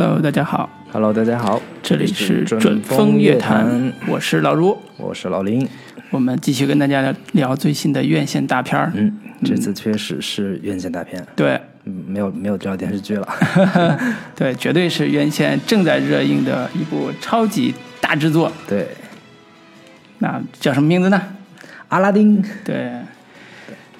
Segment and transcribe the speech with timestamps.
[0.00, 5.68] Hello，大家好，Hello，大家好，这里是准准风乐乐坛，我是老卢，我是老林。
[6.10, 8.92] 我们继续跟大家聊聊最新的院线大片儿。
[8.94, 9.12] 嗯，
[9.44, 13.28] 这次确实是院线大片，对嗯，没有没有这电视剧了。
[14.36, 18.52] 对，绝对是院线正在热映的一部超级大制作。
[18.68, 18.86] 对，
[20.18, 21.20] 那叫什么名字呢？
[21.88, 22.92] 阿拉丁，对，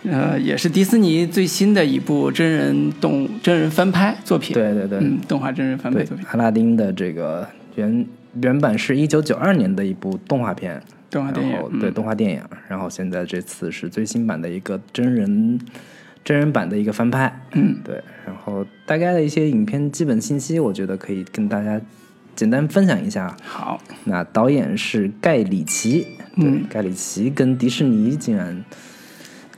[0.05, 4.55] 呃，也是迪士尼最新的一部真人动真人翻拍作品。
[4.55, 8.07] 对对对嗯，动画真人翻拍作品，，阿拉丁的这个原
[8.41, 10.81] 原版是一九九二年的一部动画片，
[11.11, 11.81] 动画电影。
[11.81, 15.59] 对动画电影，然后现在这次是最新版的一个真人
[16.25, 21.81] 真人版的一个翻拍，嗯，对，然后大概的一些影片基本信息，我觉得可以跟大家
[22.37, 23.35] 简单分享一下。
[23.43, 26.07] 好，那导演是盖里奇，
[26.37, 28.65] 对，嗯盖里奇跟迪士尼竟然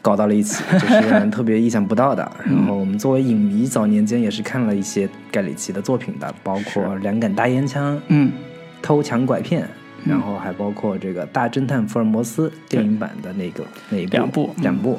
[0.03, 2.31] 搞到了一起， 这是让人特别意想不到的。
[2.45, 8.33] 然后我们作为影迷，早年间也是看了一些盖里奇的作品的，包括《两杆大烟枪》《嗯，
[8.81, 9.63] 偷抢拐骗》，
[10.05, 14.99] 然后还包括这个《大侦探福尔摩斯》电影版的那个那一部两部嗯两部。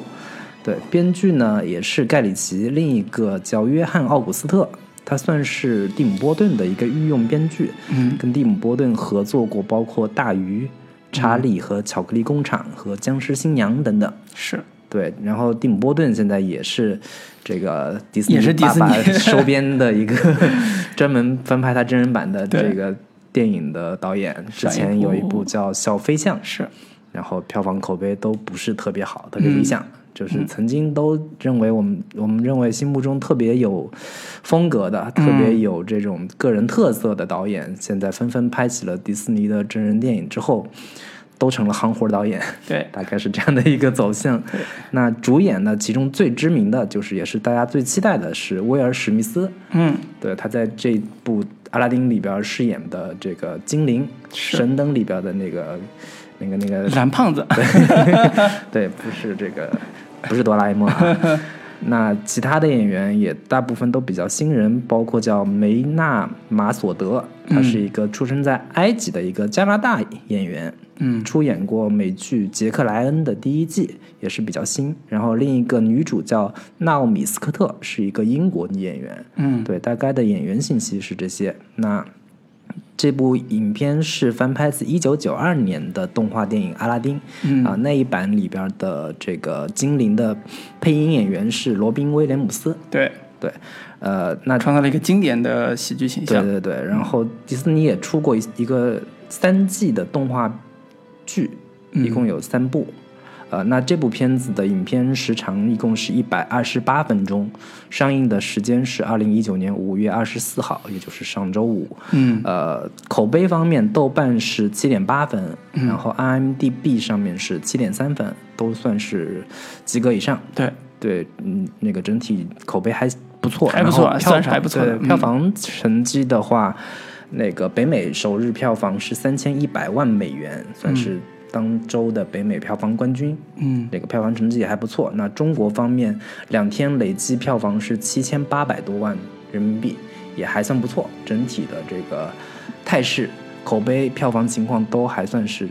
[0.64, 4.68] 对，编剧呢也是盖里奇，另一个叫约翰·奥古斯特，
[5.04, 7.72] 他算是蒂姆·波顿的一个御用编剧。
[7.90, 10.60] 嗯，跟蒂姆·波顿合作过，包括《大鱼》
[11.10, 14.12] 《查理和巧克力工厂》和《僵尸新娘》等等。
[14.36, 17.00] 是，对，然后蒂姆·波顿现在也是
[17.42, 20.14] 这个迪斯尼也是迪士尼爸爸 收编的一个
[20.94, 22.94] 专门翻拍他真人版的这个
[23.32, 24.36] 电影的导演。
[24.54, 26.68] 之前有一部部叫《小飞象》，是，
[27.10, 29.80] 然后票房口碑都不是特别好，特别理想。
[29.80, 33.90] 嗯就是曾经都认为我们我们认为心目中特别有
[34.42, 40.66] 风格的、特别有这种个人特色的导演，现在纷纷拍起了迪士尼的真人电影之后，
[41.42, 44.40] 都成了行活导演，对， 大概是这样的一个走向。
[44.92, 51.42] 那主演呢，其中最知名的就是也是大家最期待的是威尔史密斯，嗯，对，他在这部
[51.72, 55.76] 《阿拉丁》里边饰演的这个精灵，神灯里边的那个
[56.38, 57.44] 那个那个蓝胖子，
[58.70, 59.68] 对，不是这个，
[60.22, 61.40] 不是哆啦 A 梦、啊。
[61.84, 74.94] 那其他的演员也大部分都比较新人，包括叫梅纳马索德，他是一个出生在埃及的一个加拿大演员，嗯，出演过美剧《杰克莱恩》的第一季，也是比较新。
[75.08, 79.24] 然后另一个女主叫纳奥米斯科特，是一个英国女演员。
[79.36, 81.56] 嗯，对，大概的演员信息是这些。
[81.76, 82.04] 那
[82.96, 90.36] 这部影片是翻拍自一九九二年的动画电影《阿拉丁》，嗯啊，那一版里边的这个精灵的
[90.80, 92.76] 配音演员是罗宾威廉姆斯。
[92.88, 93.10] 对，
[93.40, 93.52] 对，
[93.98, 96.44] 呃，那创造了一个经典的喜剧形象。
[96.44, 100.48] 对对对，然后迪士尼也出过一一个三季的动画
[101.26, 101.50] 剧，
[101.92, 102.86] 一共有三部。
[103.50, 107.50] 呃，那这部片子的影片时长一共是一百二十八分钟，
[107.90, 111.86] 上映的时间是二零一九年五月二十四号，也就是上周五。
[112.12, 119.44] 嗯，呃，口碑方面，豆瓣是七点八分，然后 IMDB 上面是七点三分，都算是
[119.84, 120.40] 及格以上。
[120.54, 123.06] 对，对，嗯，那个整体口碑还
[123.42, 126.74] 不错，还不错票算是还不错票房成绩的话，
[127.32, 131.18] 那个北美首日票房是三千一百万美元，算是
[131.50, 133.36] 当周的北美票房冠军。
[133.56, 135.10] 嗯，那个票房成绩也还不错。
[135.14, 139.16] 那中国方面，两天累计票房是七千八百多万
[139.50, 139.96] 人民币，
[140.36, 141.08] 也还算不错。
[141.24, 142.30] 整体的这个
[142.84, 143.28] 态势、
[143.64, 145.68] 口碑、票房情况都还算是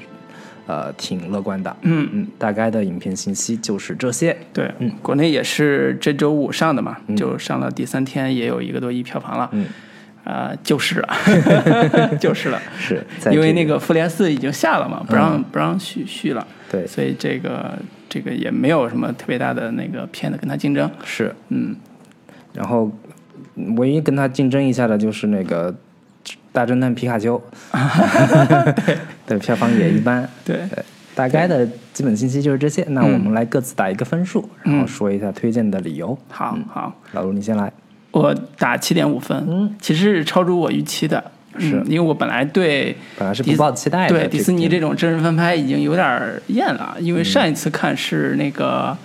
[0.67, 1.75] 呃挺乐观的。
[1.81, 4.35] 嗯嗯，大概的影片信息就是这些。
[4.53, 9.49] 对，嗯国内也是这周五上的嘛，就上了第三天，也有一个多亿票房了。
[9.53, 9.65] 嗯，
[10.23, 11.07] 啊、就是了，
[12.21, 16.85] 就是了，是在因为那个复联四已经下了嘛，不让、不让续续了，对。
[16.85, 17.73] 所以这个
[18.07, 20.89] 这个也没有什么特别大的那个片子跟他竞争。
[21.03, 21.75] 是，嗯，
[22.53, 22.91] 然后
[23.55, 25.73] 嗯唯一跟他竞争一下的就是那个
[26.51, 27.41] 大侦探皮卡丘，
[29.25, 30.29] 对，票房也一般。
[30.45, 30.83] 对，对，
[31.15, 32.85] 大概的基本信息就是这些。
[32.89, 36.15] 那我们来各自打一个分数，然后说一下推荐的理由。
[36.29, 37.73] 好好，老卢，你先来。
[38.11, 41.23] 我打七点五分，嗯，其实是超出我预期的。
[41.59, 48.97] 是嗯因为我本来对本来是迪不抱期待的，对迪士尼这这种真人翻拍已经有点厌了，因为上一次看是那个，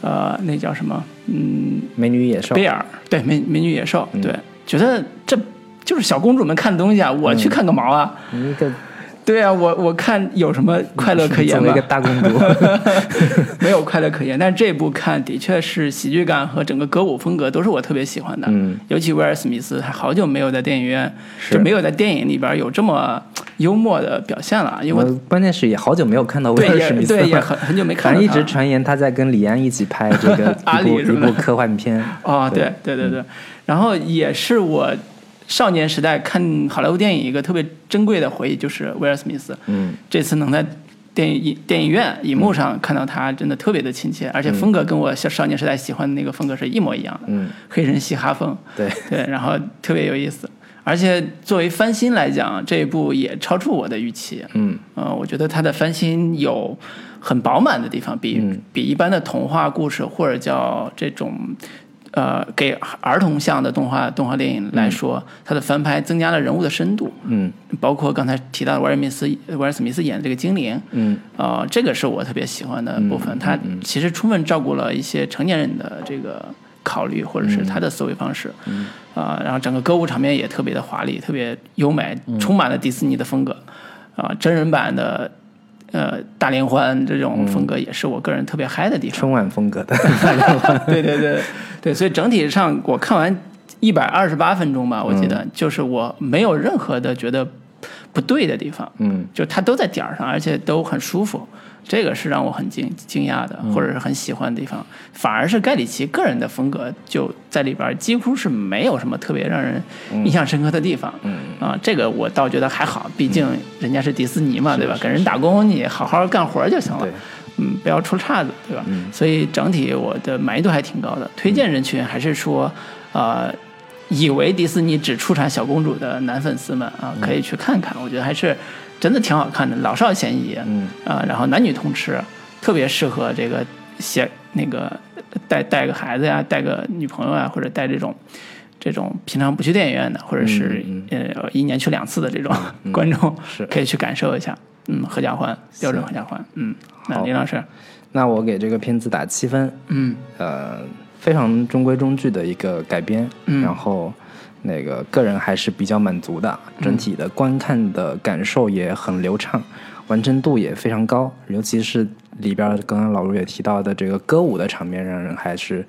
[0.00, 1.02] 呃，那叫什么？
[1.26, 4.32] 嗯，美女野兽贝尔，对，美美女野兽，嗯对，
[4.64, 5.36] 觉得这
[5.84, 8.14] 就是小公主们看的东西啊，我去看个毛啊！
[8.30, 8.70] 你一个
[9.24, 11.82] 对啊，我我看有什么快乐可言吗作为一个？
[11.86, 12.28] 大公主，
[13.60, 18.48] 没有快乐可言，但是这部看的确是喜剧感和整个歌舞风格都是我特别喜欢的。
[18.50, 23.22] 嗯，尤其威尔史密斯，他好久没有在电影院，是就没有在电影里边有这么
[23.58, 24.80] 幽默的表现了。
[24.82, 27.40] 因为关键是也好久没有看到威尔史密斯对也了。
[27.40, 32.02] 很很久没看反正一直传言他在跟李安一起拍这个阿一部一部科幻片。
[32.24, 33.24] 哦，对对对对对，
[33.66, 34.92] 然后也是我
[35.48, 39.56] 少年时代看好莱坞电影一个特别珍贵的回忆，就是威尔史密斯。
[39.66, 40.64] 嗯这次能在
[41.14, 48.56] 电影电影院荧幕上看到他，真的特别的亲切，而且风格跟我少少年时代喜欢的那个风格是一模一样的，嗯，黑人嘻哈风。
[48.74, 49.52] 对，对，然后
[49.82, 50.48] 特别有意思。
[50.84, 54.44] 而且作为翻新来讲，这一部也超出我的预期。
[54.54, 56.76] 嗯呃，我觉得它的翻新有
[57.20, 61.38] 很饱满的地方，比、嗯比一般的童话故事或者叫这种
[62.12, 73.38] 呃给儿童向的动画动画电影来说，它的翻拍增加了人物的深度，嗯包括刚才提到的威尔密斯威尔史密斯演的这个精灵，嗯呃，这个是我特别喜欢的部分。
[73.38, 76.44] 它其实充分照顾了一些成年人的这个
[76.82, 78.52] 考虑，或者是他的思维方式。
[78.66, 78.86] 嗯。
[79.14, 83.54] 啊、然后整个歌舞场面也特别的华丽，特别优美，充满了迪士尼的风格。
[84.16, 85.30] 啊、真人版的
[85.92, 89.18] 呃大联欢这种风格也是我个人特别嗨的地方。
[89.18, 89.96] 春晚风格的，
[90.86, 91.40] 对对对
[91.80, 93.34] 对，所以整体上我看完
[93.80, 97.46] 一百二十八分钟吧，我记得、就是我没有任何的觉得
[98.12, 98.90] 不对的地方。
[98.98, 101.46] 嗯就它都在点儿上，而且都很舒服，
[101.82, 104.84] 这个是让我很惊惊讶的，或者是很喜欢的地方。
[105.12, 109.82] 反而是盖里奇个人的风格就在里边几乎是没有什么特别让人
[110.24, 111.12] 印象深刻的地方。
[111.22, 113.46] 嗯啊，这个我倒觉得还好，毕竟
[113.78, 114.96] 人家是迪士尼嘛，对吧？
[115.00, 117.06] 给人打工，你好好干活就行了。
[117.58, 118.84] 嗯，不要出岔子，对吧？
[119.12, 121.30] 所以整体我的满意度还挺高的。
[121.36, 122.72] 推荐人群还是说，
[123.12, 123.54] 呃，
[124.08, 127.94] 以为迪士尼只出产小公主的男粉丝们啊，可以去看看。
[128.02, 128.56] 我觉得还是
[128.98, 130.58] 真的挺好看的，老少咸宜。
[130.66, 132.18] 嗯啊，然后男女通吃，
[132.60, 133.64] 特别适合这个
[133.98, 134.90] 写那个
[135.46, 138.14] 带带个孩子呀，带个女朋友啊，或者带这种
[138.84, 142.52] 这种平常不去电影院的，或者是、呃一年去两次的这种
[142.90, 143.64] 观众，是。
[143.66, 144.58] 可以去感受一下。
[144.88, 146.44] 嗯，合家欢，标准合家欢。
[146.54, 146.74] 嗯，
[147.08, 147.24] 那好。
[147.24, 147.62] 林老师，
[148.10, 150.16] 那我给这个片子打七分，嗯。
[150.36, 150.80] 呃，
[151.20, 153.62] 非常中规中矩的一个改编，嗯。
[153.62, 154.12] 然后
[154.62, 159.62] 那个个人还是比较满足的，整体的观看的感受也很流畅，
[160.08, 162.04] 完成度也非常高，尤其是
[162.38, 165.86] 里边刚刚老卢也提到的这个歌舞的场面，让人还是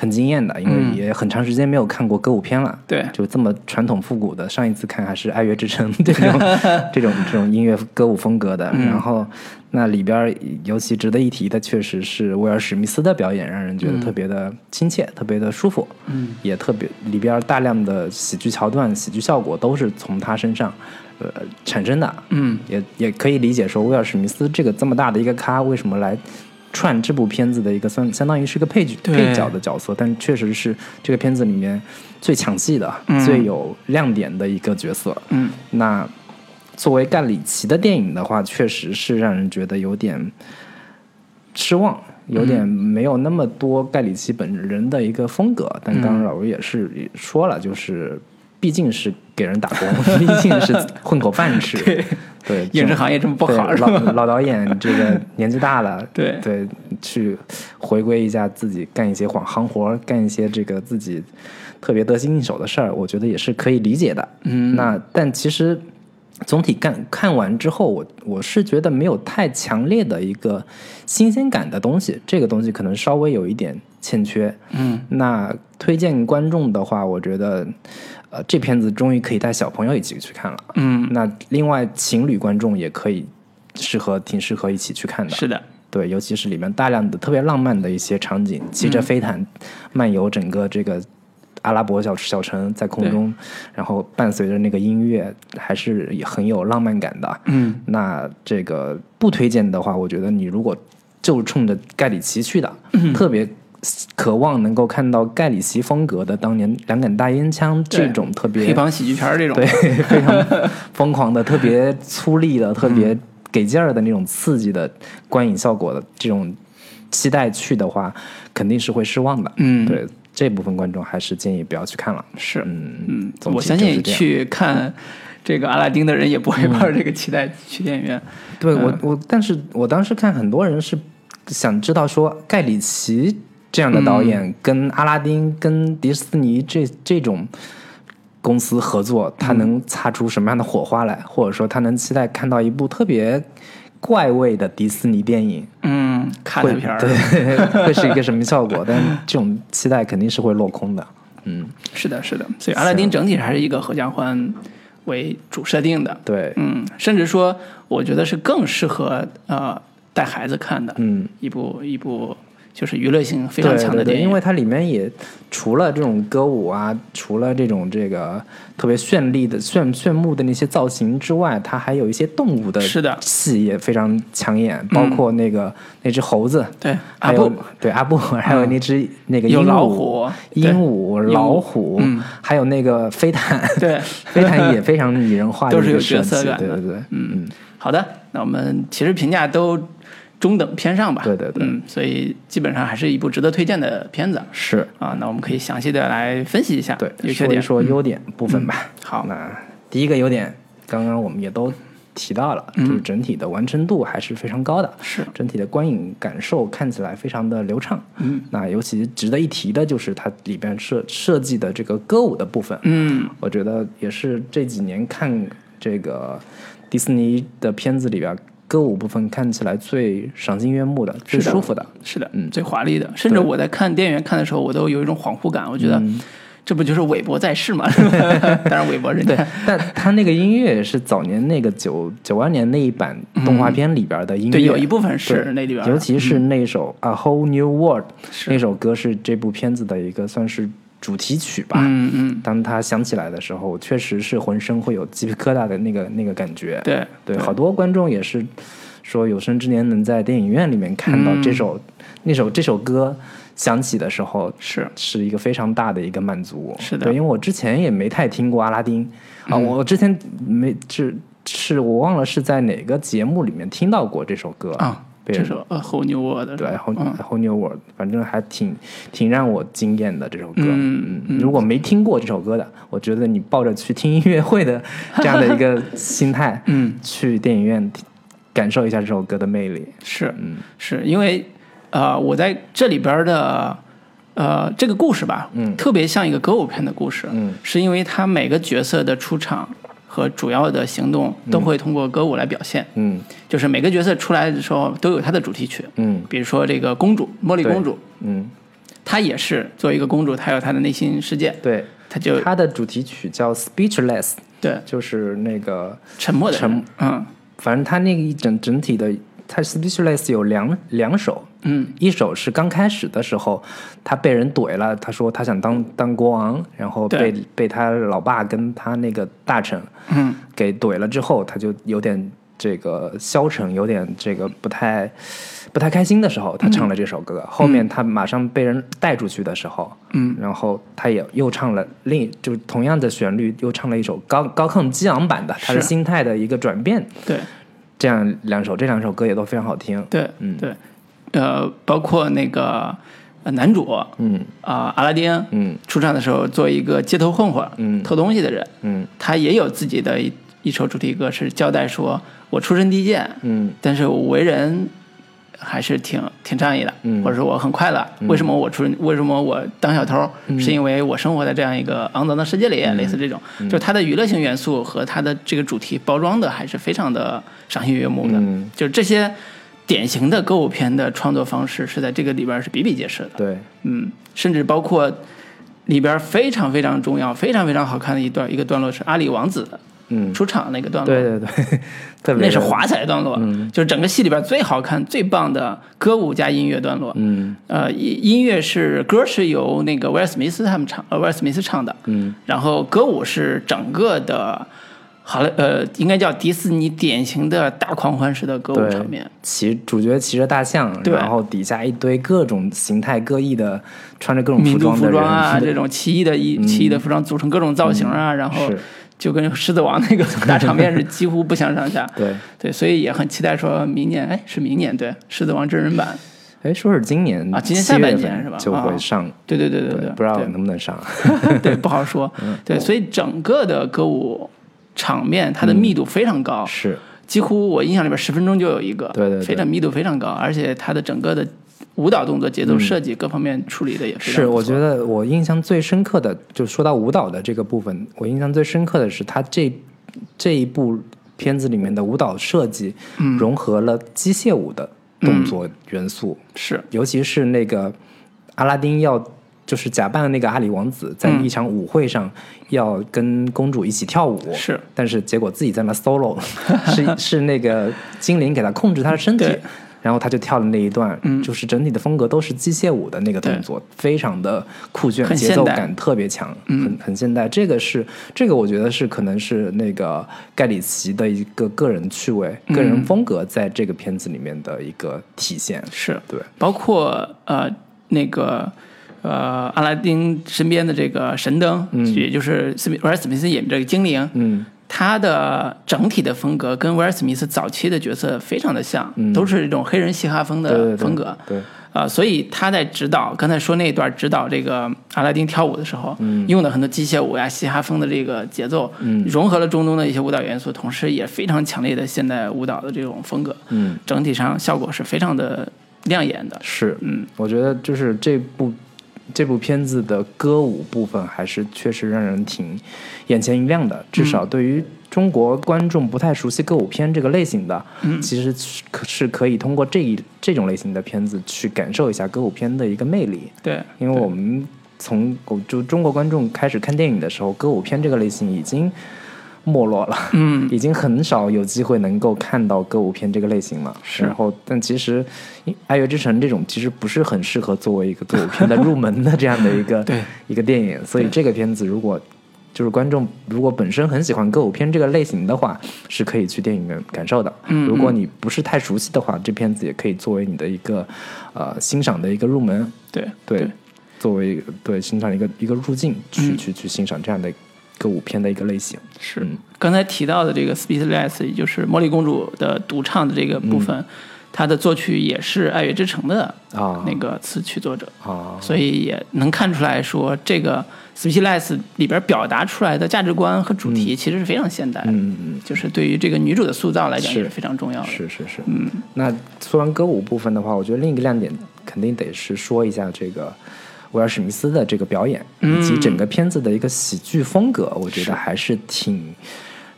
[0.00, 2.78] 很惊艳的，因为嗯也很长时间没有看过歌舞片了。
[2.86, 6.40] 对就这么传统复古的，上一次看还是《爱乐之城》 这种
[6.90, 8.72] 这种这种音乐歌舞风格的。
[8.72, 9.26] 然后
[9.72, 15.86] 那里边尤其值得一提的，确实是威尔史密斯的表演，让人觉得特别的亲切，特别的舒服。
[16.06, 20.72] 嗯，也特别里边大量的喜剧桥段、喜剧效果都是从他身上
[21.18, 21.30] 呃
[21.66, 22.14] 产生的。
[22.30, 26.16] 嗯也也可以理解说，威尔史密斯这个这么大的一个咖，为什么来
[26.72, 31.80] 串这部片子的一个相相当于是个配角配角的角色，但确实是这个片子里面
[32.20, 35.16] 最抢戏的、嗯最有亮点的一个角色。
[35.30, 36.08] 嗯那
[36.76, 40.32] 作为盖里奇的电影的话，确实是让人觉得有点
[41.54, 45.70] 失望，有点没有那么多盖里奇本人的一个风格。
[45.84, 48.18] 但刚刚老吴也是也说了，就是
[48.58, 49.88] 毕竟是给人打工，
[50.18, 52.02] 毕竟是混口饭吃。
[52.46, 56.66] 对对， 影视行业这么不好老老导演这个年纪大了，对 对，
[57.00, 57.36] 去
[57.78, 61.22] 回归一下自己，干一些行行活，干一些这个自己
[61.80, 64.28] 特别得心应手的事儿，我觉得也是可以理解的。
[64.44, 65.80] 嗯那但其实
[66.46, 70.64] 总体看看完之后，我我是觉得没有太强烈的一个
[71.04, 74.54] 新鲜感的东西，这个东西可能稍微有一点欠缺。
[74.72, 77.66] 嗯那推荐观众的话，我觉得，
[78.30, 80.58] 呃，这片子终于可以带小朋友一起去看了。
[80.74, 83.26] 嗯，那另外情侣观众也可以
[83.74, 85.34] 适合挺适合一起去看的。
[85.34, 85.60] 是的，
[85.90, 89.44] 对，尤其是里面大量的特别浪漫的一些场景，骑着飞毯
[89.92, 91.02] 漫游整个这个
[91.62, 93.34] 阿拉伯小小城，在空中，
[93.74, 97.40] 然后伴随着那个音乐，还是很有浪漫感的。
[97.46, 100.76] 嗯那这个不推荐的话，我觉得你如果
[101.20, 102.72] 就冲着盖里奇去的，
[103.12, 103.46] 特别
[104.14, 109.66] 渴望能够看到盖里奇风格的当年两杆大烟枪这种特别黑帮喜剧片儿这种，对，
[110.04, 113.16] 非常疯狂的、特别粗粝的、特别
[113.50, 114.90] 给劲儿的那种刺激的
[115.28, 116.54] 观影效果的这种
[117.10, 118.14] 期待去的话，
[118.52, 119.50] 肯定是会失望的。
[119.56, 122.24] 嗯对这部分观众还是建议不要去看了。
[122.36, 124.92] 是，嗯嗯，我相信去看
[125.44, 128.20] 这个阿拉丁的人也不会抱着这个期待去电影院。
[128.58, 130.98] 对我我，但是我当时看很多人是
[131.48, 133.36] 想知道说盖里奇
[133.72, 137.46] 这样的导演跟阿拉丁、跟迪士尼这这种
[138.42, 143.42] 公司合作，他能擦出什么样的火花来，或者说他能期待看到一部特别
[144.00, 148.84] 怪味的迪士尼电影，嗯，看片儿，对 会是一个什么效果？
[148.86, 151.06] 但这种期待肯定是会落空的。
[151.44, 152.46] 嗯，是的，是的。
[152.58, 154.54] 所以阿拉丁整体还是一个合家欢
[155.04, 156.18] 为主设定的。
[156.24, 157.54] 对，嗯，甚至说，
[157.88, 159.80] 我觉得是更适合呃
[160.12, 162.36] 带孩子看的嗯一部一部
[162.72, 164.28] 就是娱乐性非常强的对对对，电影。
[164.28, 165.10] 因为它里面也
[165.50, 168.42] 除了这种歌舞啊，除了这种这个
[168.76, 172.80] 特别绚丽的炫炫目的那些造型之外，它还有一些动物的
[173.20, 175.72] 戏也非常抢眼，包括那个
[176.02, 177.62] 那只猴子，对还有阿布。
[177.80, 183.98] 对阿布，还有那只那个有鹦鹉老虎鹦鹉、老虎嗯，还有那个飞毯，对。
[184.30, 186.66] 飞毯也非常拟人化的都是有角色，感的。
[186.66, 187.30] 对对对，嗯。
[187.32, 187.48] 嗯。
[187.78, 189.76] 好的，那我们其实评价都
[190.40, 191.22] 中等偏上吧。
[191.22, 194.84] 对对对嗯，所以基本上还是一部值得推荐的片子是。
[194.98, 195.16] 啊。
[195.20, 197.62] 那我们可以详细的来分析一下对，优缺点。
[197.62, 198.74] 说一说优点部分吧。
[198.78, 199.50] 嗯好那
[199.90, 200.52] 第一个优点，
[200.86, 201.72] 刚刚我们也都
[202.14, 208.00] 提到了，就是整体的完成度还是非常高的，嗯是整体的观影感受看起来非常的流畅。
[208.18, 215.44] 嗯，那尤其值得一提的就是它里边设设计的这个歌舞的部分，嗯，我觉得也是这几年看
[215.80, 216.38] 这个
[216.88, 218.36] 迪士尼的片子里边
[218.70, 221.84] 歌舞部分看起来最赏心悦目的、最舒服的。
[222.04, 223.10] 是的，嗯最华丽的。
[223.16, 226.20] 甚至我在看电影院看的时候，我都有一种恍惚感，我觉得嗯。
[226.62, 227.84] 这不就是韦伯在世吗？
[228.68, 229.34] 当然，韦伯人家。
[229.34, 238.04] 对，但他那个音乐也是早年那个九九二年那一版动画片里边的音乐，对有一部分是那里边尤其是那首《A Whole New World》
[238.46, 240.68] 那首歌是这部片子的一个算是
[241.00, 241.78] 主题曲吧。
[241.80, 246.80] 嗯嗯，当它响起来的时候，确实是浑身会有鸡皮疙瘩的那个那个感觉。
[246.84, 248.44] 对对，好多观众也是
[249.02, 251.80] 说有生之年能在电影院里面看到这首、
[252.24, 253.16] 那首这首歌
[253.56, 254.86] 响起的时候，是。
[254.96, 256.76] 是一个非常大的一个满足。
[256.78, 257.06] 是的。
[257.06, 259.02] 对，因为我之前也没太听过阿拉丁。
[259.44, 259.64] 啊，嗯。
[259.64, 260.16] 我之前
[260.46, 261.16] 没是
[261.46, 264.72] 是我忘了是在哪个节目里面听到过这首歌。
[264.74, 268.74] 啊，这首《A Whole New World》对，Whole New World，反正还挺
[269.12, 270.62] 挺让我惊艳的这首歌。
[270.64, 274.82] 嗯嗯，如果没听过这首歌的，我觉得你抱着去听音乐会的
[275.16, 278.04] 这样的一个 心态，嗯，去电影院听
[278.52, 279.86] 感受一下这首歌的魅力。
[280.02, 281.44] 是嗯是因为
[281.90, 283.76] 呃，我在这里边的
[284.34, 285.76] 呃这个故事吧，嗯。
[285.76, 289.68] 特别像一个歌舞片的故事，嗯，是因为它每个角色的出场
[290.12, 293.20] 和主要的行动都会通过歌舞来表现，嗯。
[293.48, 296.20] 就是每个角色出来的时候都有他的主题曲，嗯。
[296.28, 298.50] 比如说这个公主茉莉公主，嗯，
[299.04, 304.22] 她也是作为一个公主，她有她的内心世界，对，她就她的主题曲叫《Speechless》，
[304.60, 304.80] 对。
[304.84, 306.68] 就是那个，沉默的人。
[306.68, 307.24] 沉嗯。
[307.58, 309.12] 反正她那个一整整体的，
[309.52, 311.88] 它《Speechless》有两两首，嗯。
[311.98, 313.60] 一首是刚开始的时候，
[314.04, 320.32] 他被人怼了，他说他想当当国王，然后被被他老爸跟他那个大臣嗯。
[320.54, 325.10] 给怼了之后，他就有点这个消沉，有点这个不太
[325.72, 327.44] 不太开心的时候，他唱了这首歌。
[327.50, 330.36] 后面他马上被人带出去的时候，嗯。
[330.40, 335.88] 然后他也又唱了另就是同样的旋律，又唱了一首高高亢激昂版的，他的是。
[335.88, 337.04] 心态的一个转变。
[337.26, 337.40] 对
[338.00, 340.02] 这样两首，这两首歌也都非常好听。
[340.08, 340.56] 对嗯。
[340.56, 340.74] 对，
[341.32, 342.96] 呃，包括那个
[343.42, 344.40] 呃男主嗯。
[344.62, 345.76] 啊、阿拉丁嗯。
[345.86, 348.02] 出场的时候，做一个街头混混，嗯。
[348.02, 349.06] 偷东西的人，嗯。
[349.18, 353.70] 他也有自己的一一首主题歌，是交代说我出身低贱，嗯。
[353.82, 354.88] 但是我为人
[355.60, 357.22] 还是挺挺仗义的，嗯。
[357.22, 358.04] 或者说我很快乐。
[358.22, 360.28] 为什么我出为什么我当小偷？
[360.46, 360.58] 嗯。
[360.58, 363.68] 是因为我生活在这样一个肮脏的世界里，类似这种，嗯。
[363.68, 368.34] 就它的娱乐性元素和它的这个主题包装的还是非常的赏心悦目的。
[368.34, 368.70] 嗯。
[368.74, 369.32] 就是这些
[369.86, 373.30] 典型的歌舞片的创作方式是在这个里边是比比皆是的。
[373.36, 375.12] 对，嗯，甚至包括
[375.86, 379.68] 里边非常非常重要、非常非常好看的一段一个段落是阿里王子
[380.10, 381.14] 嗯，出场那个段落。
[381.14, 381.48] 对对对，
[382.22, 383.70] 特别那是华彩段落，嗯。
[383.72, 387.12] 就是整个戏里边最好看、最棒的歌舞加音乐段落。
[387.16, 387.56] 嗯。
[387.66, 392.34] 呃，音音乐是歌是由那个威尔史密斯他们唱，呃，威尔史密斯唱的，嗯。
[392.46, 394.66] 然后歌舞是整个的，
[395.22, 399.24] 好了，呃，应该叫迪士尼典型的大狂欢式的歌舞场面。
[399.42, 403.80] 骑主角骑着大象，然后底下一堆各种形态各异的
[404.18, 408.78] 穿着各种民族服服装啊， 这种奇异的衣、奇异的服装组成各种造型啊，然后是
[409.20, 412.04] 就跟狮子王那个 大场面是几乎不相上下。
[412.16, 416.18] 对，对，所以也很期待说明年，哎，是明年对《狮子王》真人版，
[416.62, 418.56] 哎，说是今年啊今年下半年是吧？
[418.56, 420.98] 就会啊上，对对对对对，不知道能不能上。
[421.62, 422.32] 对，不好说。
[422.64, 424.48] 对，所以整个的歌舞
[424.96, 429.44] 场面，它的密度非常高，是，几乎我印象里边十分钟就有一个，对对对。
[429.44, 431.46] 非常密度非常高，而且它的整个的
[432.00, 439.70] 舞蹈动作、节奏设计各方面处理的也非常是，我觉得我印象最深刻的，就说到舞蹈的这个部分，我印象最深刻的是他这
[440.38, 440.98] 这一部
[441.36, 443.36] 片子里面的舞蹈设计，嗯。
[443.36, 444.88] 融合了机械舞的
[445.20, 446.82] 动作元素，是。
[446.90, 447.92] 尤其是那个
[448.54, 449.22] 阿拉丁要
[449.66, 451.44] 就是假扮的那个阿里王子，在嗯。
[451.44, 452.30] 一场舞会上
[452.70, 456.38] 要跟公主一起跳舞，是，但是结果自己在那 solo，
[456.94, 459.44] 是是那个精灵给他控制他的身体。
[459.44, 459.60] 对。
[460.02, 461.42] 然后他就跳了那一段，嗯。
[461.42, 466.84] 就是整体的风格都是机械舞的那个动作，非常的酷炫，节奏感特别强，嗯。
[466.84, 467.48] 很很现代。
[467.48, 472.76] 这个是这个，我觉得是可能是那个盖里奇的一个个人趣味、嗯。
[472.76, 475.82] 个人风格在这个片子里面的一个体现。
[475.90, 476.20] 是。
[476.28, 477.68] 对，包括呃
[478.08, 478.70] 那个
[479.22, 491.36] 呃阿拉丁身边的这个神灯，也就是斯密威尔史密斯演的这个精灵，嗯他的整体的风格跟威尔史密斯早期的角色非常的像，都是这种黑人嘻哈风的风格。
[491.46, 496.44] 对，啊、所以他在指导刚才说那一段指导这个阿拉丁跳舞的时候，嗯。
[496.48, 498.92] 用的很多机械舞呀、嘻哈风的这个节奏，
[499.26, 505.70] 融合了中东的一些舞蹈元素，同时也非常强烈的现代舞蹈的这种风格，嗯，整体上效果是非常的
[506.06, 506.60] 亮眼的。
[506.60, 508.72] 是，嗯，我觉得就是这部
[509.32, 512.76] 这部片子的歌舞部分还是确实让人挺
[513.30, 518.20] 眼前一亮的，至少对于中国观众不太熟悉歌舞片这个类型的，嗯。
[518.20, 524.66] 其实是可是可以通过这一这种类型的片子去感受一下歌舞片的一个魅力，对，因为我们
[524.98, 528.90] 从我就中国观众开始看电影的时候，歌舞片这个类型已经
[529.64, 530.16] 没落了。
[530.32, 533.96] 嗯，已经很少有机会能够看到歌舞片这个类型了。
[534.02, 534.24] 是。
[534.24, 535.24] 然后，但其实
[535.86, 540.20] 《爱乐之城》这种其实不是很适合作为一个歌舞片的入门的这样的一个 对。
[540.48, 542.20] 一个电影，所以这个片子如果
[542.72, 547.52] 就是观众如果本身很喜欢歌舞片这个类型的话，是可以去电影院感受的。
[547.66, 551.06] 嗯如果你不是太熟悉的话，这片子也可以作为你的一个
[551.52, 553.68] 呃欣赏的一个入门，对对，
[554.18, 556.56] 作为对欣赏一个一个入境去、嗯。
[556.56, 557.52] 去去欣赏这样的
[557.98, 558.98] 歌舞片的一个类型。
[559.18, 559.40] 是。
[559.40, 559.58] 嗯。
[559.78, 564.04] 刚才提到的这个 Speechless，也就是茉莉公主的独唱的这个部分，
[564.52, 567.02] 它的作曲也是《爱乐之城》的啊。
[567.06, 570.84] 那个词曲作者，啊，所以也能看出来说，这个
[571.16, 575.60] Speechless 里边表达出来的价值观和主题其实是非常现代的，嗯嗯嗯。
[575.64, 578.06] 就是对于这个女主的塑造来讲也是非常重要的。
[578.08, 579.32] 是是是，嗯，那
[579.64, 581.52] 说完歌舞部分的话，我觉得另一个亮点
[581.84, 583.52] 肯定得是说一下这个
[584.12, 589.34] 威尔史密斯的这个表演，以及整个片子的一个喜剧风格，我觉得还是挺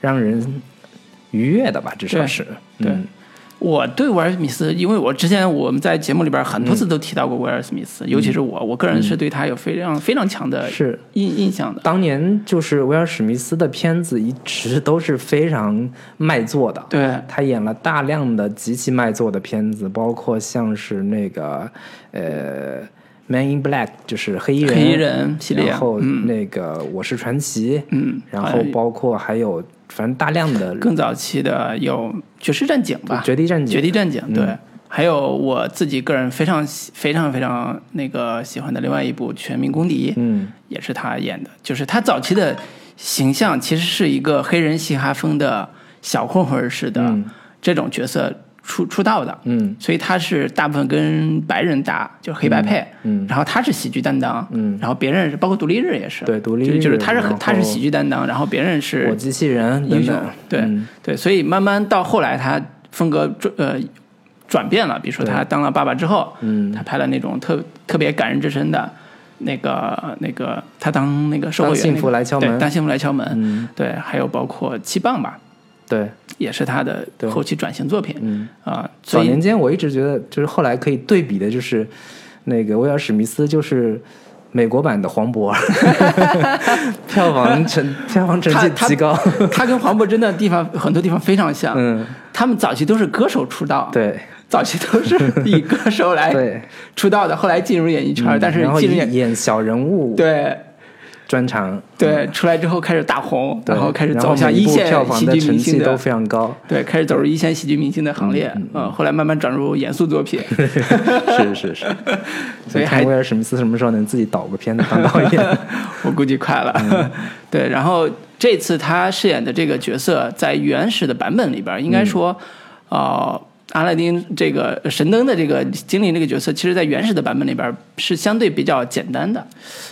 [0.01, 0.63] 让人
[1.31, 2.47] 愉悦的吧，至少是。
[2.79, 2.91] 对。
[2.91, 3.07] 嗯
[3.63, 10.99] 我对威尔史密斯，因为我之前我们在节目里边很多次都提到过威尔史密斯，尤其是我，我个人是对他有非常非常强的是。
[11.13, 11.81] 印印象的。
[11.83, 21.71] 当年就是威尔史密斯的片子一直都是非常卖座的，对，他演了大量的极其卖座的片子，包括像是那个
[22.11, 22.81] 呃
[23.29, 26.27] 《Man in Black》，就是黑衣人，黑衣人系列然后嗯。
[26.27, 29.63] 那个《我是传奇》，嗯然后包括还有
[29.95, 34.35] 反正大量的 更早期的有《绝世战警》吧，绝地战警绝地战警》嗯。
[34.35, 40.49] 对，还有我自己个人非常喜非常非常那个喜欢的另外一部《全民公敌》，嗯。
[40.69, 42.57] 也是他演的，就是他早期的
[42.97, 45.69] 形象其实是一个黑人嘻哈风的
[46.01, 47.25] 小混混似的嗯。
[47.61, 49.75] 这种角色出出道的，嗯。
[49.79, 54.79] 所以他是大部分跟白人打，就是黑白配，嗯然后他是喜剧担当，嗯。
[54.81, 60.15] 然后别人是包括独立日也是，对独立日就就是他是他是喜剧担当，然后别人是我机器人英雄。
[60.49, 60.87] 对、嗯。
[61.03, 63.77] 对，所以慢慢到后来他风格转呃
[64.49, 66.73] 转变了，比如说他当了爸爸之后，嗯。
[66.73, 68.91] 他拍了那种特特别感人至深的。
[69.45, 72.49] 那个、那个，他当那个售货员、当幸福来敲门。
[72.49, 73.69] 对，当幸福来敲门，嗯。
[73.75, 75.37] 对，还有包括七磅吧，
[75.93, 77.29] 对，也是他的对。
[77.29, 78.49] 后期转型作品，嗯。
[78.65, 81.87] 啊，早年间我一直觉得，就是后来可以对比的，就是
[82.45, 84.01] 那个威尔史密斯，就是
[84.53, 85.55] 美国版的黄渤，
[87.09, 89.15] 票房成 票房成绩极高。
[89.51, 94.19] 他跟黄渤真的地方 很多地方非常像，嗯，他们早期都是歌手出道，，对。
[94.49, 96.31] 早期都是以歌手来，
[96.95, 100.55] 出道的，后来进入演艺圈，嗯但是演演小人物对
[101.33, 106.55] 专场，对出来之后开始大红，然后开始走向一线喜剧明星的，非常高。
[106.69, 111.87] 对，开始走入一线喜剧明星的行列，嗯，后来慢慢转入严肃作品，是 是是，
[112.69, 115.59] 所以还看威尔史密斯什么时候能自己导个片子当导演？
[116.05, 116.71] 我估计快了。
[116.93, 117.11] 嗯。
[117.51, 118.07] 对，然后
[118.39, 122.37] 这次他饰演的这个角色，在原始的版本里边，应该说，
[122.91, 123.41] 呃，
[123.73, 129.47] 阿拉丁这个神灯的这个精灵这个角色，其实在原始的版本里边是相对比较简单的。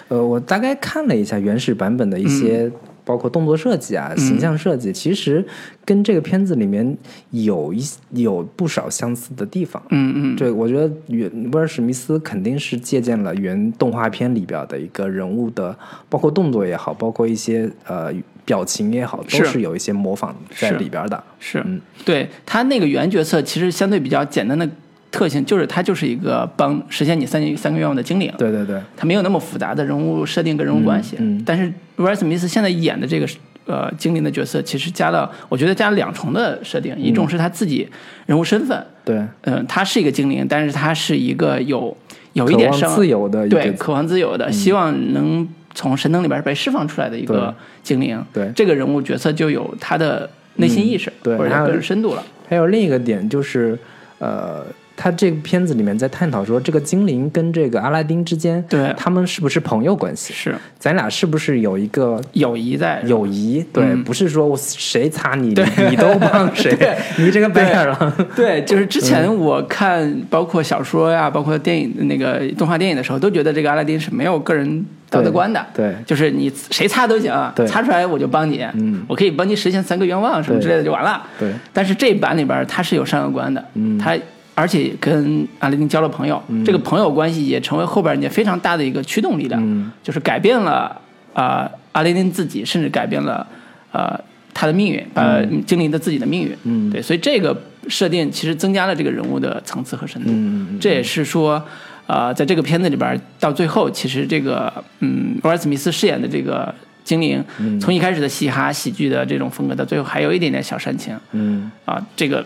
[0.08, 5.44] 呃，我大概看了一下原始版本的一些，嗯包括动作设计啊、形象设计，其实
[5.84, 6.96] 跟这个片子里面
[7.30, 9.82] 有一有不少相似的地方。
[9.88, 15.76] 嗯嗯，对，我觉得原威尔史密斯肯定是借鉴了原动画片里边的一个人物的，
[16.08, 18.12] 包括动作也好，包括一些呃
[18.50, 21.22] 表情也好，都是是有一些模仿在里边的。
[21.38, 21.62] 是。
[21.64, 21.80] 嗯。
[22.04, 24.68] 对他那个原角色，其实相对比较简单的
[25.12, 28.32] 特性，就是他就是一个帮实现你三三个愿望的精灵。
[28.36, 31.14] 对对对，他没有那么复杂的人物设定跟人物关系。
[31.20, 31.42] 嗯嗯。
[31.46, 33.28] 但是威尔史密斯现在演的这个
[33.66, 37.88] 呃精灵的角色，其实加了，我觉得加了两重的设定，一种是他自己
[38.26, 41.96] 人物身份，对，嗯，他是一个精灵，但是他是一个有
[42.32, 45.46] 有一点生自由的，对，渴望自由的，希望能
[45.80, 48.22] 从神灯里边被释放出来的一个精灵。
[48.34, 52.22] 对，这个人物角色就有他的内心意识，对，或者个人深度了。
[52.50, 53.78] 还有另一个点就是，
[54.18, 54.66] 呃。
[55.02, 60.34] 他这个片子里面在探讨说，这个精灵跟这个阿拉丁之间，对，他们是不是朋友关系？
[60.34, 63.00] 是，咱俩是不是有一个友谊在？
[63.06, 65.54] 友谊，对，不是说我谁擦你，
[65.88, 66.76] 你都帮谁？
[67.16, 68.12] 你这个白眼狼。
[68.36, 75.64] 对，就是之前我看包括小说呀，包括电影那个动画电影的时候，都觉得这个阿拉丁是没有个人道德观的。
[75.72, 77.32] 对，就是你谁擦都行，
[77.66, 81.22] 擦出来我就帮你，嗯，我可以帮你实现三个愿望什么之类的就完了。
[81.38, 84.14] 对，但是这版里边他是有善恶观的，嗯，他。
[84.60, 91.00] 而且跟阿拉丁交了朋友，这个朋友关系也成为后边人家非常大的一个驱动力量，就是改变了
[91.32, 93.46] 啊阿拉丁自己，甚至改变了
[93.90, 94.20] 呃
[94.52, 96.54] 他的命运，呃精灵的自己的命运。
[96.64, 100.28] 嗯，对，所以这个设定其实增加了这个人物的层次和深度。
[100.30, 101.64] 嗯这也是说，
[102.06, 107.42] 呃，在这个片子里边到最后，其实这个嗯威尔史密斯饰演的这个精灵，
[107.80, 111.16] 从一开始的嘻哈喜剧的这种风格，到最后还有一点点小煽情。
[111.32, 112.44] 嗯，啊，这个。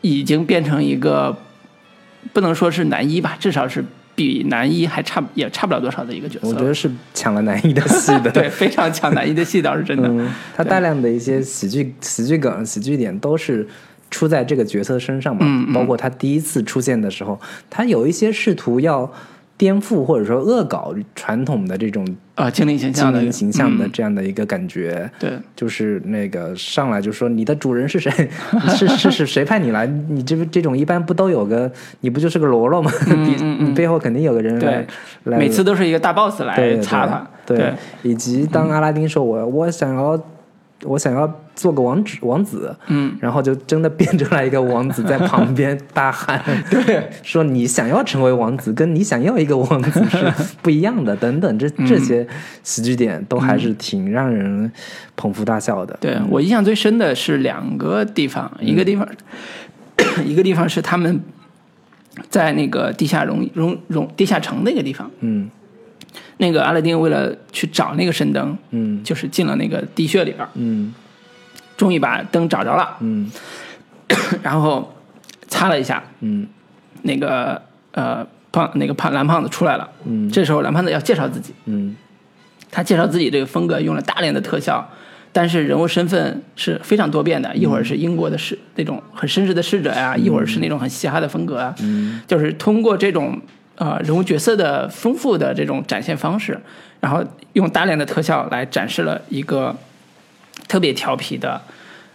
[0.00, 1.36] 已经变成一个
[2.32, 6.48] 不能说是男一吧，至少是比男一还差也差不了多少的一个角色。
[6.48, 10.10] 我觉得是抢了男一的戏的， 对，非常抢男一的戏倒是真的。
[10.56, 13.66] 他大量的一些喜剧、喜剧梗、喜剧点都是
[14.10, 15.40] 出在这个角色身上嘛。
[15.44, 19.12] 嗯，包括他第一次出现的时候，他有一些试图要。
[19.56, 28.10] 颠覆或者说恶搞传统的这种啊精灵形象的形象的这样的一个感觉，对，就是那个上来就说你的主人是谁？
[28.76, 29.86] 是是是谁派你来？
[29.86, 31.70] 你这这种一般不都有个？
[32.00, 32.90] 你不就是个喽啰吗？
[33.58, 34.86] 你背后肯定有个人来
[35.24, 35.38] 来。
[35.38, 40.20] 每次都是一个大 boss 来插他，对，以及当阿拉丁说我我想要。
[40.84, 46.38] 我想要做个王子，王子，嗯，然后就真的变出来一个王子在旁边大喊，
[46.70, 52.26] 对，说你想要成为王子，跟你想要一个王子是不一样的，等等，这这些
[52.62, 54.70] 喜剧点都还是挺让人
[55.16, 55.96] 捧腹大笑的。
[56.00, 59.08] 对我印象最深的是两个地方，一个地方，
[60.26, 61.20] 一个地方是他们
[62.28, 65.50] 在那个地下容容容地下城那个地方，嗯。
[66.38, 70.92] 那个阿拉丁为了去找那个神灯，嗯，就是进了那个地穴里边，嗯，
[71.76, 73.30] 终于把灯找着了，嗯，
[74.42, 74.94] 然后
[75.48, 76.46] 擦了一下，嗯，
[77.02, 81.96] 那个呃胖那个胖蓝胖子出来了，嗯，这时候蓝胖子要介绍自己，嗯，
[82.70, 84.86] 他介绍自己这个风格用了大量的特效，
[85.32, 93.40] 但是人物身份是非常多变的，一会儿是英国的士那种很绅士的侍者呀，一会儿是那种很嘻哈的风格啊，嗯，就是通过这种。
[93.76, 96.58] 呃，人物角色的丰富的这种展现方式，
[97.00, 99.76] 然后用大量的特效来展示了一个
[100.66, 101.60] 特别调皮的，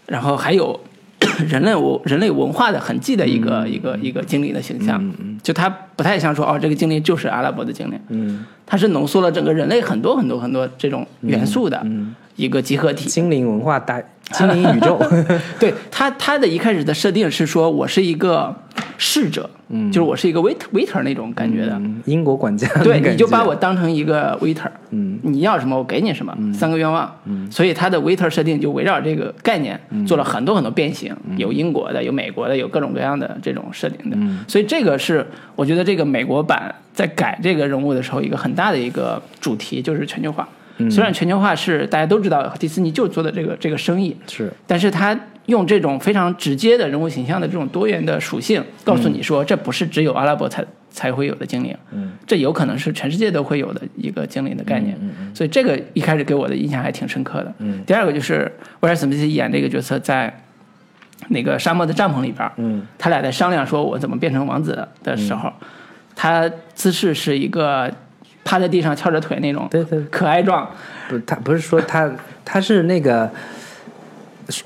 [0.08, 0.80] 然后还有
[1.48, 5.00] 人类文人类文化的痕迹的一个一个一个精灵的形象。
[5.44, 8.00] 就他不太像说哦，这个精灵就是阿拉伯的精灵。
[8.10, 11.86] 嗯，它是浓缩了整个人类很多很多很多这种元素的
[12.36, 13.10] 一个集合体。
[13.10, 15.02] 精灵文化大 精灵宇宙。
[15.60, 18.56] 对他，他的一开始的设定是说我是一个。
[19.04, 21.82] 侍者，嗯，就是我是一个 waiter waiter 那种感觉的。
[22.06, 34.16] 英国管家，对，你就把我当成一个 waiter，嗯，你要什么我给你什么，三个愿望，嗯，所以他的 waiter 设定就围绕这个概念做了很多很多变形，有英国的，有美国的，有各种各样的这种设定的，
[34.48, 40.48] 所以这个是我觉得这个美国版在改这个人物的时候一个很大的一个主题就是全球化，
[40.90, 45.18] 虽然全球化是大家都知道迪士尼就做的这个这个生意是，但是他。
[45.48, 58.50] 用这种非常直接的人物形象的这种多元的属性，告诉你说，这不是只有阿拉伯才才会有的精灵，嗯，这有可能是全世界都会有的一个精灵的概念，嗯嗯，所以这个一开始给我的印象还挺深刻的，嗯，第二个就是
[58.82, 60.32] 威尔史密斯演这个角色在
[61.30, 65.52] 那个沙漠的帐篷里边，嗯，他俩在商量说我怎么变成王子的时候，
[66.16, 67.92] 他姿势是一个
[68.44, 70.70] 趴在地上翘着腿那种，对对，可爱状，
[71.10, 72.10] 不是他不是说他
[72.46, 73.30] 他是那个。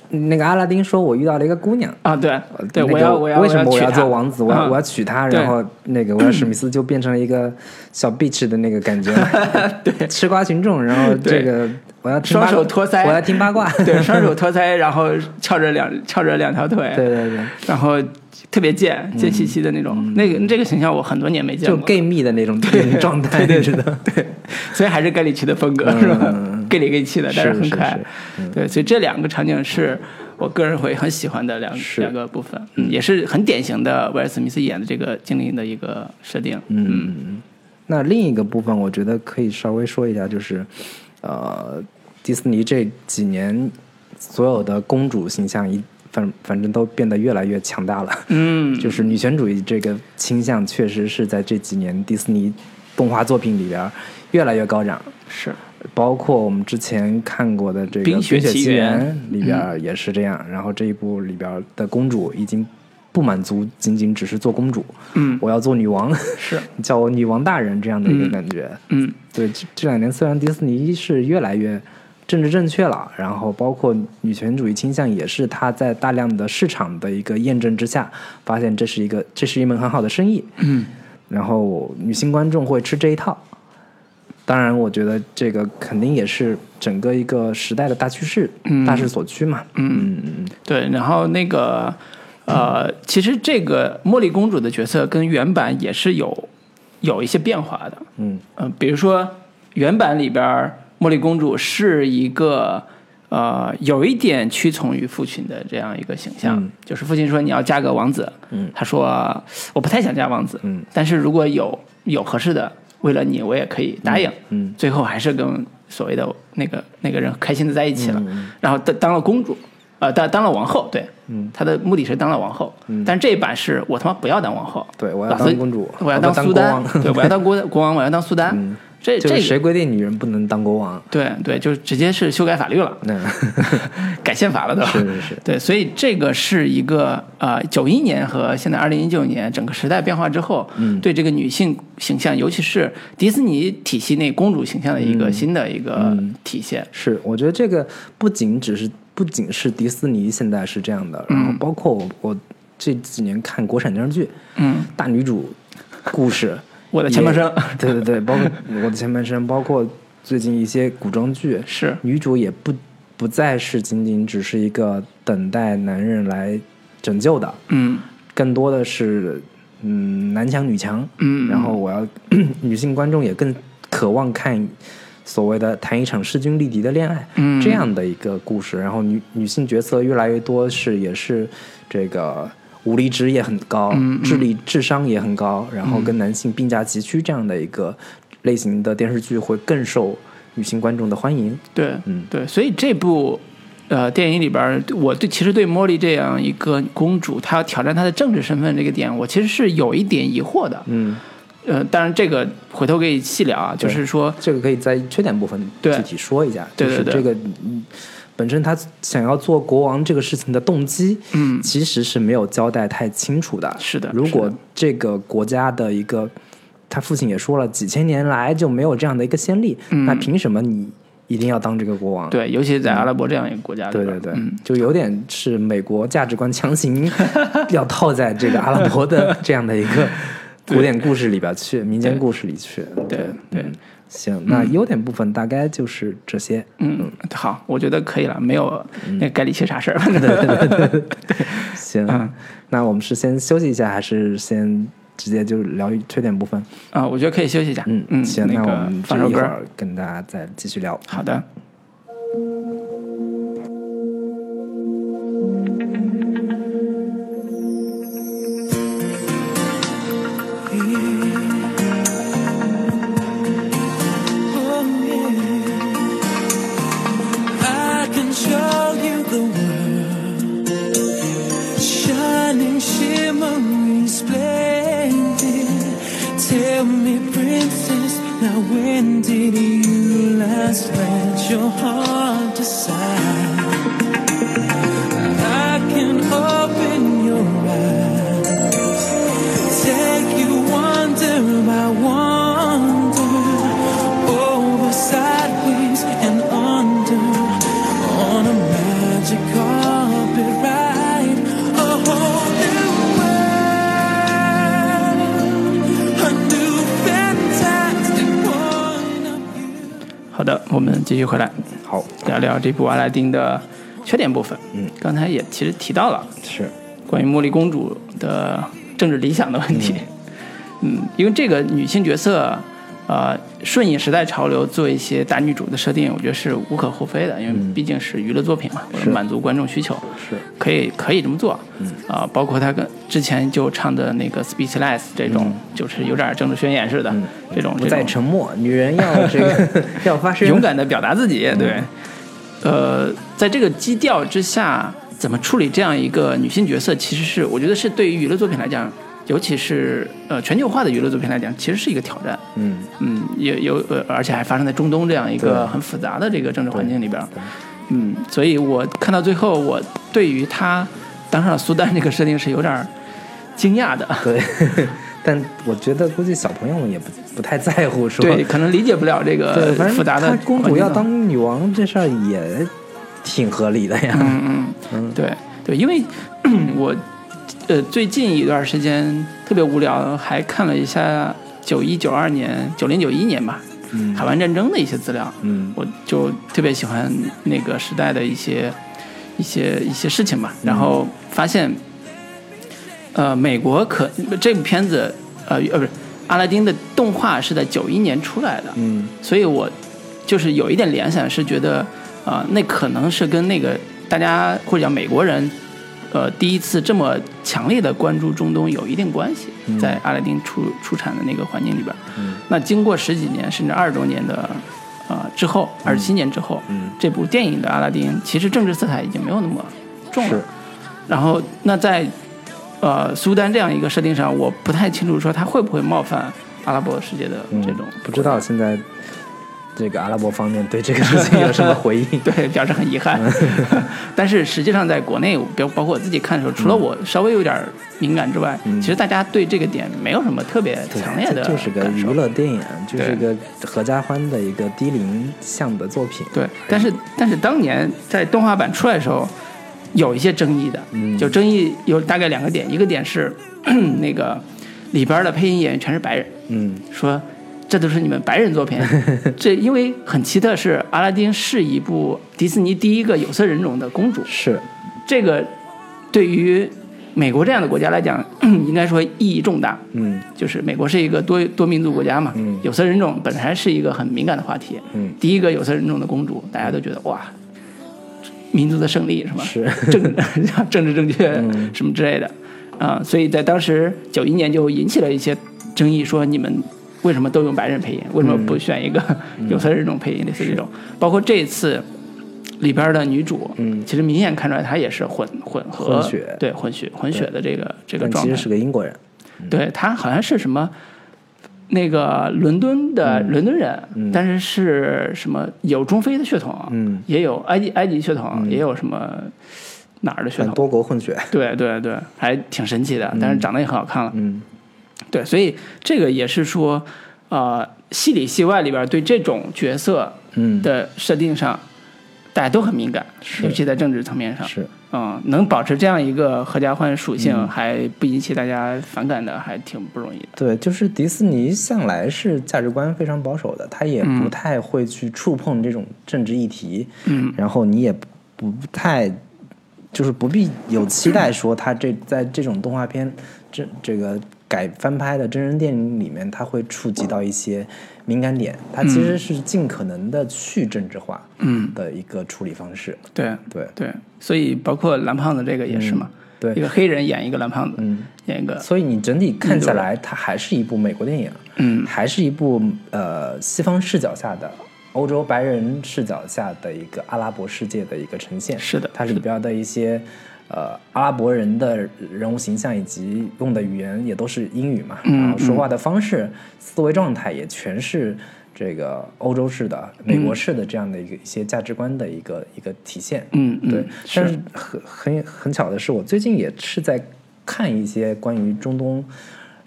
[0.10, 1.94] 那个阿拉丁说：“我遇到了一个姑娘。
[2.02, 2.42] 啊，对，
[2.74, 4.42] 对，我要我要为什么我要做王子？
[4.42, 5.28] 我要我要娶她。
[5.28, 7.54] 然后那个我要史密斯就变成了一个
[7.92, 9.12] 小 bitch 的那个感觉，
[9.84, 10.84] 对，吃瓜群众。
[10.84, 11.70] 然后这个
[12.02, 18.02] 我要双手托腮，我要听八卦，对，双手托腮， 然后翘着两翘着两条腿，对对对，然后
[18.52, 22.60] 特别贱贱兮兮的那种，那个这个形象我很多年没见过，就 gay 蜜的那种
[23.00, 24.26] 状态，对对对，
[24.74, 26.34] 所以还是盖里奇的风格是吧
[26.70, 28.00] ？gay 里 gay 气的，但是很可爱，
[28.54, 30.00] 对，所以这两个场景是。
[30.38, 36.60] 我个人会很喜欢的两两个部分，嗯，也是很典型的威尔史密斯演的这个精灵的一个设定。
[36.68, 37.42] 嗯，
[37.88, 40.66] 那另一个部分，我觉得可以稍微说一下，就是，
[41.22, 41.82] 呃，
[42.22, 43.72] 迪士尼这几年
[44.20, 45.82] 所有的公主形象一
[46.15, 48.19] 反反正都变得越来越强大了。
[48.30, 52.54] 嗯， 就是女权主义这个倾向，确实是在这几年迪士尼
[52.95, 53.91] 动画作品里边
[54.32, 55.01] 越来越高涨。
[55.28, 55.54] 是，
[55.93, 60.43] 包括我们之前看过的这个《冰雪奇奇缘缘》里边也是这样。
[60.49, 62.65] 然后这一部里边的公主已经
[63.12, 68.71] 不满足仅仅只是做公主，嗯，我要做女王，是， 叫我女王大人这样的一个感觉。
[68.88, 71.82] 嗯，对，这这两年虽然迪士尼是越来越
[72.28, 78.12] 政治正确了，然后包括女权主义倾向也是他在大量的市场的一个验证之下，
[78.44, 80.86] 发现这是一个这是一门很好的生意，嗯，
[81.30, 83.38] 然后女性观众会吃这一套。
[84.48, 89.64] 当然，我觉得这个肯定也是整个一个时代的大趋势、嗯大势所趋嘛。
[89.74, 91.92] 嗯嗯嗯对，然后那个
[92.46, 96.48] 呃，其实这个茉莉公主的角色跟原版也是有
[97.02, 97.98] 有一些变化的。
[98.18, 99.28] 嗯呃，比如说
[99.74, 102.82] 原版里边儿茉莉公主是一个
[103.30, 106.72] 呃有一点屈从于父亲的这样一个形象，嗯。
[106.84, 108.70] 就是父亲说你要嫁个王子，嗯。
[108.74, 109.06] 她说
[109.74, 110.84] 我不太想嫁王子，嗯。
[110.94, 119.56] 但是如果有有合适的，为了你我也可以答应，嗯最后还是跟所谓的那个那个人开心的在一起了，嗯然后当当了公主，
[120.00, 122.74] 呃，当当了王后，对，嗯，她的目的是当了王后，
[123.06, 131.00] 但这一版是我他妈不要当王后，对，我要当公主，我要当苏丹，对，我要当国国王，我要当苏丹，嗯这这谁规定女人不能当国王？
[131.12, 133.13] 对对，就直接是修改法律了，那
[134.24, 134.89] 改宪法了，对吧？
[134.91, 146.86] 是是是，对，所以这个是一个呃，九一年和现在二零一九年整个时代变化之后，嗯对这个女性形象，尤其是迪士尼体系内公主形象的一个新的一个嗯体现。
[146.91, 147.86] 是，我觉得这个
[148.18, 152.36] 不仅只是不仅是迪士尼现在是这样的，然后包括我我
[152.80, 155.54] 这几年看国产电视剧，嗯，大女主
[156.12, 156.58] 故事，
[156.96, 158.50] 我的前半生对对对，包括
[158.84, 159.86] 我的前半生，包括
[160.24, 162.74] 最近一些古装剧， 是女主也不
[163.18, 166.58] 不再是仅仅只是一个等待男人来
[167.02, 168.00] 拯救的，嗯
[168.34, 169.42] 更多的是
[169.82, 172.08] 嗯男强女强，嗯，然后我要
[172.62, 173.54] 女性观众也更
[173.90, 174.66] 渴望看
[175.26, 178.80] 所谓的谈一场势均力敌的恋爱，嗯这样的一个故事。
[178.80, 181.46] 然后女女性角色越来越多是也是
[181.90, 182.50] 这个
[182.86, 183.93] 武力值也很高，
[184.24, 187.95] 智力智商也很高，然后跟男性并驾齐驱这样的一个
[188.43, 190.17] 类型的电视剧会更受
[190.56, 191.60] 女性观众的欢迎。
[191.74, 192.24] 对，嗯。
[192.30, 193.39] 对，所以这部
[193.88, 200.82] 呃电影里边，我对其实对茉莉这样一个公主，她要挑战她的政治身份这个点，我其实是有一点疑惑的。
[200.86, 201.15] 嗯，
[201.65, 207.32] 呃，当然这个回头可以细聊啊，就是说，这个可以在缺点部分具体说一下，对对对就是这个
[207.63, 207.84] 嗯
[208.36, 211.62] 本身他想要做国王这个事情的动机，嗯。
[211.62, 213.76] 其实是没有交代太清楚的。
[213.80, 216.30] 是的如果这个国家的一个，
[216.89, 220.06] 他父亲也说了，几千年来就没有这样的一个先例，嗯。
[220.06, 220.89] 那凭什么你
[221.28, 222.30] 一定要当这个国王？
[222.30, 227.10] 对，尤其是在阿拉伯这样一个国家里对，对对，嗯，就有点是美国价值观强行
[227.71, 230.08] 要套在这个阿拉伯的这样的一个
[230.67, 232.84] 古典故事里边去，民间故事里去。
[233.08, 233.17] 对
[233.50, 233.62] 对。
[233.62, 233.71] 嗯
[234.08, 236.65] 行，那优点部分大概就是这些。
[236.78, 238.86] 嗯，好，我觉得可以了，没有
[239.20, 240.00] 那个盖里奇啥事儿。
[241.76, 242.30] 行，嗯
[242.70, 244.88] 那我们是先休息一下，还是先
[245.18, 246.63] 直接就聊缺点部分？
[246.91, 247.84] 啊，我觉得可以休息一下。
[247.88, 251.00] 嗯嗯，行，那个我们放首歌跟大家再继续聊。
[251.08, 251.44] 好的。
[278.69, 284.35] When did you last let your heart decide?
[310.36, 311.50] 好的，我们继续回来
[311.86, 313.62] 好，聊聊这部阿拉丁的
[314.04, 314.60] 缺点部分。
[314.74, 316.69] 嗯，刚才也其实提到了是，
[317.08, 318.62] 关于茉莉公主的
[318.98, 319.93] 政治理想的问题。
[320.82, 322.60] 嗯，因为这个女性角色，
[323.08, 330.36] 呃，顺应时代潮流做一些大女主的设定，我觉得是无可厚非的，因为毕竟是娱乐作品嘛，满足观众需求，是。
[330.58, 331.60] 可以可以这么做。
[331.80, 331.91] 嗯。
[332.08, 337.13] 啊、包括她跟之前就唱的那个《Speechless》这种，就是有点政治宣言似的、
[337.54, 341.76] 这种，不再这种沉默，女人要这个 要发声，勇敢的表达自己，对，
[342.63, 348.91] 呃，在这个基调之下，怎么处理这样一个女性角色，其实是我觉得是对于娱乐作品来讲，
[349.28, 352.38] 尤其是呃全球化的娱乐作品来讲，其实是一个挑战。
[352.56, 357.22] 嗯嗯，也有呃，而且还发生在中东这样一个很复杂的这个政治环境里边。
[357.90, 360.88] 嗯，所以我看到最后，我对于他
[361.30, 362.88] 当上了苏丹这个设定是有点
[363.56, 364.08] 惊讶的。
[364.24, 364.42] 对，
[365.24, 372.68] 但我觉得估计小朋友们也不不太在乎，说对，可能理解不了这对，个反正复杂的她公主要当女王这事儿也
[373.24, 374.16] 挺合理的呀。
[374.20, 375.34] 嗯嗯嗯，对
[375.64, 376.04] 对，因为
[376.78, 376.96] 我
[377.68, 383.60] 呃最近一段时间特别无聊，还看了一下九一九二年、九零九一年吧，
[383.92, 385.74] 嗯海湾战争的一些资料，嗯。
[385.76, 387.12] 我就特别喜欢
[387.44, 388.72] 那个时代的一些
[389.38, 391.74] 一些一些事情吧，然后发现，
[393.14, 395.14] 呃，美国可这部片子
[395.48, 395.90] 呃呃不是
[396.28, 399.08] 阿拉丁的动画是在九一年出来的，嗯。
[399.22, 399.70] 所以我
[400.26, 401.86] 就是有一点联想，是觉得
[402.26, 403.80] 啊、那可能是跟那个
[404.10, 405.48] 大家或者讲美国人，
[406.13, 411.94] 呃，第一次这么强烈的关注中东有一定关系，在阿拉丁出出产的那个环境里边。
[412.18, 412.36] 嗯。
[412.48, 414.50] 那经过十几年甚至二十多年的
[415.10, 416.89] 呃之后，二十七年之后，嗯。
[416.98, 419.63] 这部电影的阿拉丁其实政治色彩已经没有那么
[420.12, 420.39] 重了。
[421.08, 422.08] 然后那在
[422.80, 426.32] 呃苏丹这样一个设定上，我不太清楚说他会不会冒犯
[426.63, 428.78] 阿拉伯世界的嗯这种、不知道现在
[429.76, 432.06] 这个阿拉伯方面对这个事情有什么回应？
[432.24, 433.20] 对，表示很遗憾。
[434.16, 437.54] 但是实际上，在国内，包包括我自己看的时候，除了我稍微有点
[438.00, 442.04] 敏感之外，嗯其实大家对这个点没有什么特别强烈的这就是个娱。
[442.06, 446.26] 乐电影，就是一个合家欢的一个低龄向的作品。
[446.34, 449.28] 对，但是但是当年在动画版出来的时候，
[449.94, 453.36] 有一些争议的，嗯就争议有大概两个点，一个点是
[454.00, 454.42] 那个
[454.92, 457.22] 里边的配音演员全是白人，嗯说
[457.67, 458.78] 这都是你们白人作品。
[459.36, 464.60] 这因为很奇特是，阿拉丁是一部迪士尼第一个有色人种的公主，是
[465.08, 465.43] 这个
[466.12, 466.67] 对于
[467.13, 469.80] 美国这样的国家来讲， 应该说意义重大。
[469.93, 474.80] 嗯就是美国是一个多多民族国家嘛，嗯有色人种本来是一个很敏感的话题。
[474.93, 477.21] 嗯第一个有色人种的公主，大家都觉得哇，
[478.51, 479.43] 民族的胜利是吧？
[479.43, 480.15] 是政
[480.69, 482.30] 政治正确嗯什么之类的
[482.78, 485.36] 啊、所以在当时九一年就引起了一些
[485.73, 486.62] 争议，说你们
[487.06, 489.02] 为什么都用白人配音，为什么不选一个
[489.48, 490.26] 有色人种配音？
[490.26, 490.68] 类似这种，
[491.00, 491.82] 包括这一次。
[492.62, 493.84] 里边的女主，嗯。
[493.86, 496.38] 其实明显看出来她也是混混合混血。
[496.39, 498.30] 对混血混血的这个这个状态。
[498.30, 498.96] 但其实是个英国人。
[499.50, 500.70] 对她好像是什么
[501.68, 504.10] 那个伦敦的伦敦人，嗯。
[504.10, 507.04] 但是是什么有中非的血统，嗯。
[507.08, 509.13] 也有埃及埃及血统，也有什么
[510.00, 511.13] 哪儿的血统，多国混血。
[511.30, 514.13] 对对对，还挺神奇的，但是长得也很好看了。
[514.15, 514.41] 嗯
[515.12, 516.86] 对，所以这个也是说，
[517.30, 521.60] 呃，戏里戏外里边对这种角色嗯，的设定上，
[522.34, 523.06] 大家都很敏感，
[523.44, 524.48] 尤其在政治层面上。
[524.48, 530.28] 是嗯，能保持这样一个合家欢属性，还不引起大家反感的，还挺不容易的。
[530.38, 536.88] 对，就是迪士尼向来是价值观非常保守的，他也不太会去触碰这种政治议题。
[537.06, 539.12] 嗯，然后你也不不太，
[539.92, 543.12] 就是不必有期待说他这在这种动画片
[543.52, 544.18] 这这个
[544.56, 547.68] 改翻拍的真人电影里面，它会触及到一些
[548.06, 548.58] 敏感点。
[548.72, 552.98] 它其实是尽可能的去政治化嗯，的一个处理方式。
[553.13, 564.50] 对对，对，所以包括蓝胖子这个也是嘛，对一个黑人演一个蓝胖子，嗯，演一个，所以你整体看下来，它还是一部美国电影，嗯还是一部呃西方视角下的。
[564.94, 570.02] 欧洲白人视角下的一个阿拉伯世界的一个呈现，是的它里边的一些
[570.48, 576.30] 呃阿拉伯人的人物形象以及用的语言也都是英语嘛，嗯然后说话的方式、
[576.60, 578.16] 思维状态也全是
[578.54, 583.26] 这个欧洲式的、美国式的这样的一个一些价值观的一个一个体现。
[583.32, 584.20] 嗯嗯对，是。
[584.22, 587.04] 但是很很很巧的是，我最近也是在
[587.46, 589.04] 看一些关于中东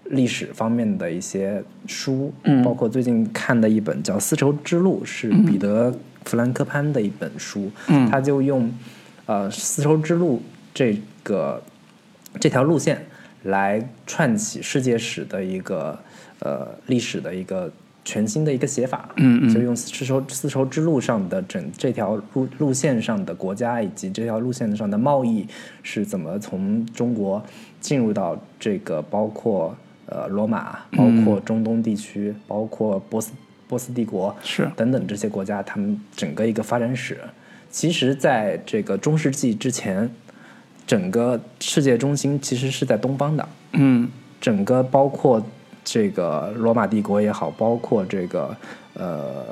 [0.05, 2.63] 历史方面的一些书，嗯。
[2.63, 5.91] 包括最近看的一本叫《丝绸之路》，是彼得·
[6.25, 8.09] 弗兰克潘的一本书，嗯。
[8.09, 8.73] 他就用
[9.27, 10.41] 呃丝绸之路
[10.79, 11.61] 这个
[12.39, 13.05] 这条路线
[13.43, 15.99] 来串起世界史的一个
[16.39, 17.69] 呃历史的一个
[18.05, 19.53] 全新的一个写法，嗯嗯。
[19.53, 25.45] 就用丝绸丝绸之路上的整这条路路线上的国家以及这条路线上的贸易
[25.83, 27.45] 是怎么从中国
[27.81, 29.77] 进入到这个包括
[30.07, 33.33] 呃罗马，包括中东地区，包括波斯
[33.67, 34.71] 波斯帝国是。
[34.77, 37.19] 等等这些国家，他们整个一个发展史，
[37.69, 40.09] 其实在这个中世纪之前，
[40.89, 44.09] 整个世界中心其实是在东方的，嗯。
[44.41, 45.45] 整个包括
[45.85, 48.57] 这个罗马帝国也好，包括这个
[48.95, 49.45] 呃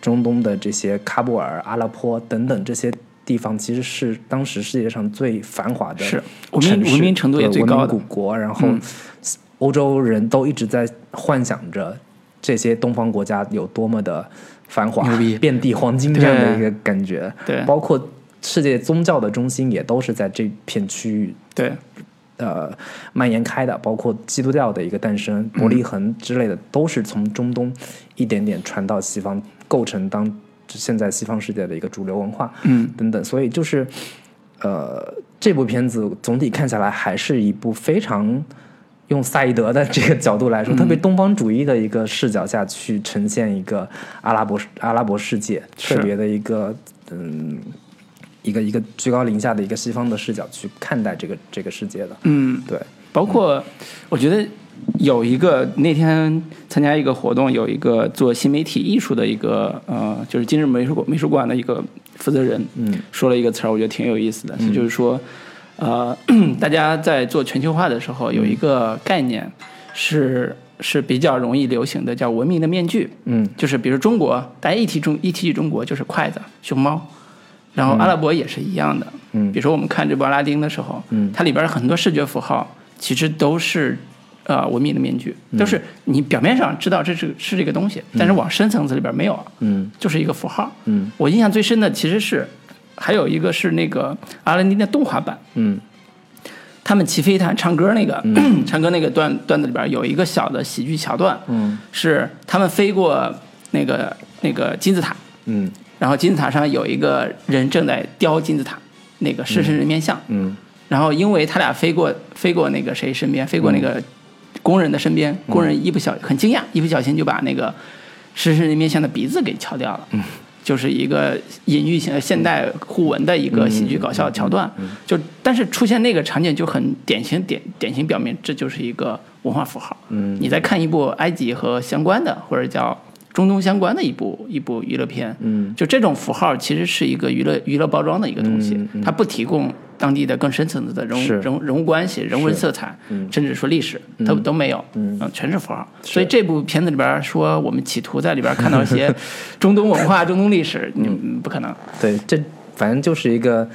[0.00, 2.92] 中东的这些喀布尔、阿拉坡等等这些
[3.24, 7.86] 地方，其实是当时世界上最繁华的是文明文明程度也最高的。
[7.86, 8.38] 古国。
[8.38, 8.80] 然后嗯。
[9.60, 11.96] 欧洲人都一直在幻想着
[12.40, 14.28] 这些东方国家有多么的
[14.66, 15.08] 繁华、
[15.40, 17.32] 遍地黄金这样的一个感觉。
[17.46, 17.64] 对。
[17.64, 18.08] 包括
[18.42, 21.72] 世界宗教的中心也都是在这片区域对
[22.36, 22.70] 呃
[23.12, 27.72] 蔓延开的，包括基督教的一个诞生，伯利恒之类的，都是从中东
[28.16, 30.30] 一点点传到西方，构成当
[30.68, 33.24] 现在西方世界的一个主流文化，嗯，等等。
[33.24, 33.86] 所以就是
[34.60, 38.44] 呃，这部片子总体看下来还是一部非常。
[39.08, 43.86] 用萨义德的这个角度来说，特别东方主义的一个视角下去呈现一个
[44.22, 46.74] 阿拉伯阿拉伯世界，特别的一个
[47.10, 47.58] 嗯，
[48.42, 52.16] 一个一个居高临下的一个西方的视角去看待这个这个世界的。
[52.22, 52.78] 嗯，对，
[53.12, 53.62] 包括
[54.08, 54.46] 我觉得
[54.98, 61.82] 有一个那天参加一个活动，有一个做新媒体艺术的一个呃，就是今日美术馆美术馆的一个
[62.16, 65.20] 负责人，嗯说了一个词儿，我觉得挺有意思的，就是说，
[65.76, 66.16] 呃，
[66.58, 69.50] 大家在做全球化的时候，有一个概念
[69.94, 73.08] 是是比较容易流行的，叫文明的面具。
[73.26, 77.00] 嗯就是比如中国，大家一提中一提起中国就是筷子、熊猫，
[77.74, 79.06] 然后阿拉伯也是一样的。
[79.32, 79.50] 嗯。
[79.52, 81.30] 比如说我们看这部阿拉丁的时候，嗯。
[81.32, 83.98] 它里边很多视觉符号其实都是
[84.44, 89.90] 呃文明的面具，都是你表面上知道这是是这个东西，但是往深层次里边没有，嗯。
[89.98, 90.70] 就是一个符号。
[90.84, 91.10] 嗯。
[91.16, 92.46] 我印象最深的其实是
[92.96, 95.80] 还有一个是那个阿拉丁的动画版，嗯。
[96.84, 98.20] 他们骑飞毯唱歌那个、
[98.66, 101.78] 唱歌那个段段子里边有一个小的喜剧桥段，嗯。
[101.92, 103.32] 是他们飞过
[103.70, 105.14] 那个那个金字塔，
[105.46, 105.70] 嗯
[106.02, 108.76] 然后金字塔上有一个人正在雕金字塔
[109.20, 110.56] 那个狮身人面像，嗯
[110.88, 114.02] 然后因为他俩飞过飞过那个谁身边，飞过那个
[114.64, 117.72] 工人的身边，工人一不小很惊讶，一不小心就把那个
[118.34, 120.08] 狮身人面像的鼻子给敲掉了。
[120.64, 124.68] 就是一个隐喻性的现代互文的一个喜剧搞笑桥段，
[125.06, 129.96] 就但是出现那个场景就很典型典典型表明这就是一个文化符号。
[130.08, 130.36] 嗯。
[130.40, 133.00] 你在看一部埃及和相关的或者叫
[133.32, 135.74] 中东相关的一部一部娱乐片，嗯。
[135.74, 142.94] 就这种符号其实是一个娱乐娱乐包装的一个东西，嗯嗯它不提供当地的更深层次的人物人物人物关系、人文色彩，
[143.30, 145.18] 甚至说历史，它都没有，嗯。
[145.32, 145.86] 全是符号。
[146.02, 149.14] 所以这部片子里边说我们企图在里边看到一些
[149.58, 151.74] 中东文化、中东历史，嗯，不可能。
[152.00, 152.36] 对，这
[152.76, 153.68] 反正就是一个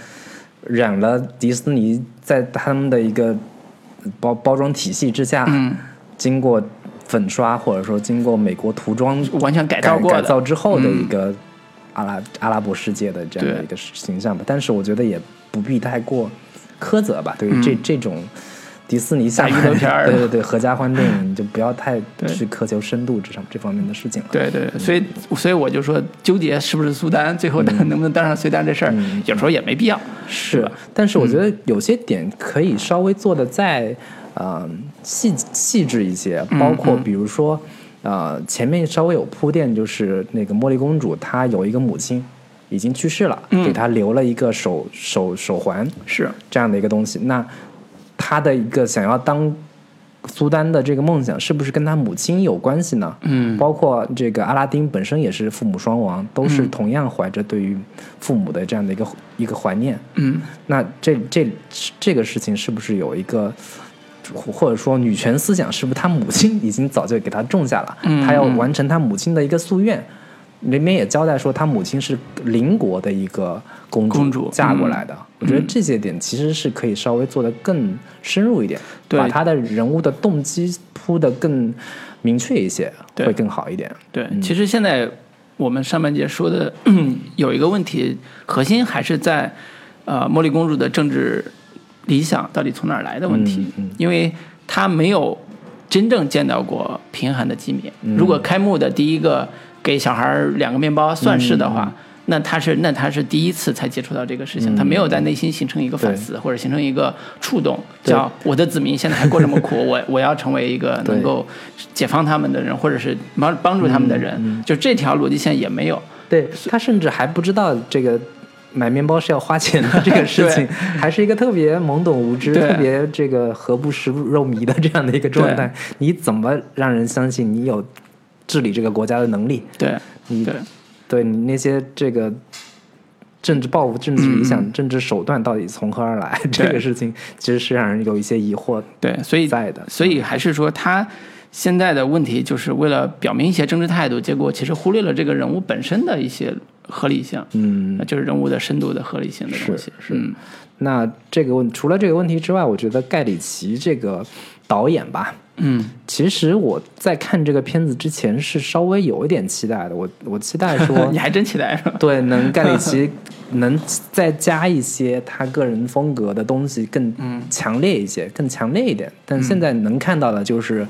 [0.65, 3.35] 染了迪士尼在他们的一个
[4.19, 5.75] 包包装体系之下，嗯。
[6.17, 6.59] 经过
[7.07, 11.33] 粉刷或者说经过美国涂装完全改改造过改造之后的嗯一个
[11.93, 14.43] 阿拉、阿拉伯世界的这样的一个形象吧。
[14.45, 15.19] 但是我觉得也
[15.51, 16.29] 不必太过
[16.79, 18.23] 苛责吧，对于这、这种。
[18.89, 20.05] 迪士尼下片儿。
[20.07, 24.29] 对对对，合家欢电影你 就不要太去苛求深度这上这方面的事情了。
[24.31, 25.03] 对对，所以
[25.35, 28.93] 所以我就说纠结是不是苏丹，最后能能不能当上苏丹这事儿，
[29.25, 29.99] 有时候也没必要。
[30.29, 33.93] 是吧，但是我觉得有些点可以稍微做的再
[34.37, 34.69] 呃
[35.03, 37.59] 细细致一些，包括比如说
[38.01, 42.23] 呃前面稍微有铺垫，就是那个茉莉公主她有一个母亲
[42.69, 47.45] 已经去世了，给她留了一个手手手环是，这样的一个东西，那
[48.17, 49.53] 她的一个想要当。
[50.29, 53.15] 苏丹的这个梦想是不是跟她母亲有关系呢？
[53.21, 57.77] 嗯包括这个阿拉丁本身也是父母双亡，都是同样怀着对于
[58.19, 59.07] 父母的这样的一个
[59.37, 59.97] 一个怀念。
[60.15, 61.49] 嗯那这这
[61.97, 63.53] 这个事情是不是有一个，
[64.35, 67.97] 或者说女权思想是不是他母亲已经早就给他种下了？
[68.03, 70.03] 嗯他要完成他母亲的一个夙愿。
[70.61, 73.61] 里面也交代说，他母亲是邻国的一个
[73.91, 75.13] 公主嫁过来的。
[75.13, 81.71] 嗯我觉得这些点其实是可以稍微做得更深入一点，对把他的人物的动机铺得更
[82.23, 83.95] 明确一些，会更好一点。
[84.11, 85.07] 对，其实现在
[85.57, 86.73] 我们上半节说的
[87.37, 88.17] 有一个问题，
[88.47, 89.53] 核心还是在
[90.05, 91.45] 呃茉莉公主的政治
[92.07, 93.89] 理想到底从哪儿来的问题，嗯嗯。
[93.97, 94.29] 因为
[94.65, 95.37] 他没有
[95.87, 97.93] 真正见到过贫寒的寂灭。
[98.01, 98.17] 嗯。
[98.17, 99.47] 如果开幕的第一个
[99.81, 101.71] 给小孩两个面包算是的嗯。
[101.73, 101.93] 话。
[102.29, 108.11] 那他是那他是第一次才接触到这个事情，他没有在内心形成一个反思，或者形成一个触动，对。
[108.11, 111.47] 叫我的子民现在还过这么苦， 我我要成为一个能够
[111.93, 114.61] 解放他们的人，或者是帮帮助他们的人，嗯。
[114.65, 116.01] 就这条逻辑线也没有。
[116.27, 118.19] 对他甚至还不知道这个
[118.73, 120.67] 买面包是要花钱的这个事情
[120.99, 125.73] 还是一个特别懵懂无知、特别这个何不食肉糜的这样的一个状态。
[125.99, 127.83] 你怎么让人相信你有
[128.45, 129.63] 治理这个国家的能力？
[129.77, 129.95] 对
[130.27, 130.53] 你对
[131.07, 132.31] 对你那些这个
[133.41, 136.39] 政治抱负、政治理想、嗯政治手段到底从何而来？
[136.51, 138.81] 这个事情其实是让人有一些疑惑。
[138.99, 141.07] 对，所以在的所以还是说他
[141.57, 146.53] 现在的问题就是为了表明一些政治态度，结果其实忽略了这个人物本身的一些
[146.87, 149.91] 合理性，嗯，就是人物的深度的合理性的东西。
[149.99, 150.35] 是嗯
[150.77, 154.23] 那这个问除了这个问题之外，我觉得盖里奇这个
[154.67, 161.95] 导演吧，嗯其实我在看这个片子之前是稍微有一点期待的，我我期待说 你还真期待是吧？
[161.99, 163.09] 对，能盖里奇
[163.53, 163.75] 能
[164.11, 167.11] 再加一些他个人风格的东西，更
[167.49, 169.11] 强烈一些，更强烈一点。
[169.25, 170.87] 但现在能看到的就是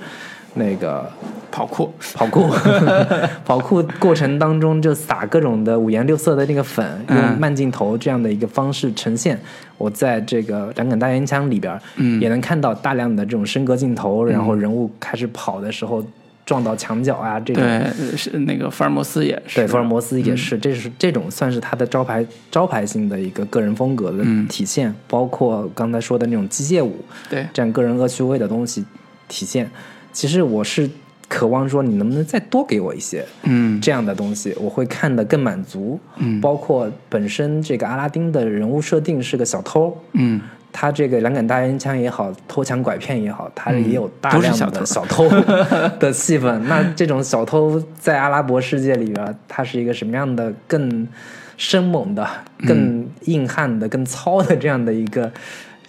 [0.58, 1.10] 那个
[1.52, 2.48] 跑酷，跑酷，
[3.46, 7.18] 跑酷过程当中就撒各种的五颜六色的那个粉，嗯。
[7.18, 9.40] 用慢镜头这样的一个方式呈现。
[9.78, 12.20] 我在这个两杆大烟枪里边，嗯。
[12.20, 16.06] 也能看到大量的这种升格镜头，然后人物开始跑的时候
[16.46, 17.64] 撞到墙角啊，这种。
[17.64, 24.48] 对，呃是那个福尔摩斯也是，对，福尔摩斯也是，这是这种算是他的招牌招牌性的一个个人风格的嗯。
[24.48, 28.86] 体现，包括刚才说的那种机械舞，对，这样个人恶趣味的东西
[29.28, 29.70] 体现。
[30.18, 30.90] 其实我是
[31.30, 36.00] 渴望说，你能不能再多给我一些嗯这样的东西，我会看得更满足。
[36.16, 40.42] 嗯包括本身这个阿拉丁的人物设定是个小偷，嗯
[40.74, 45.30] 他这个两杆大烟枪也好，偷抢拐骗也好，他也有大量的小小偷
[46.02, 46.68] 的戏份。
[46.68, 51.08] 那这种小偷在阿拉伯世界里边，他是一个什么样的更
[51.58, 52.28] 生猛的、
[52.66, 55.32] 更硬汉的、更糙的这样的一个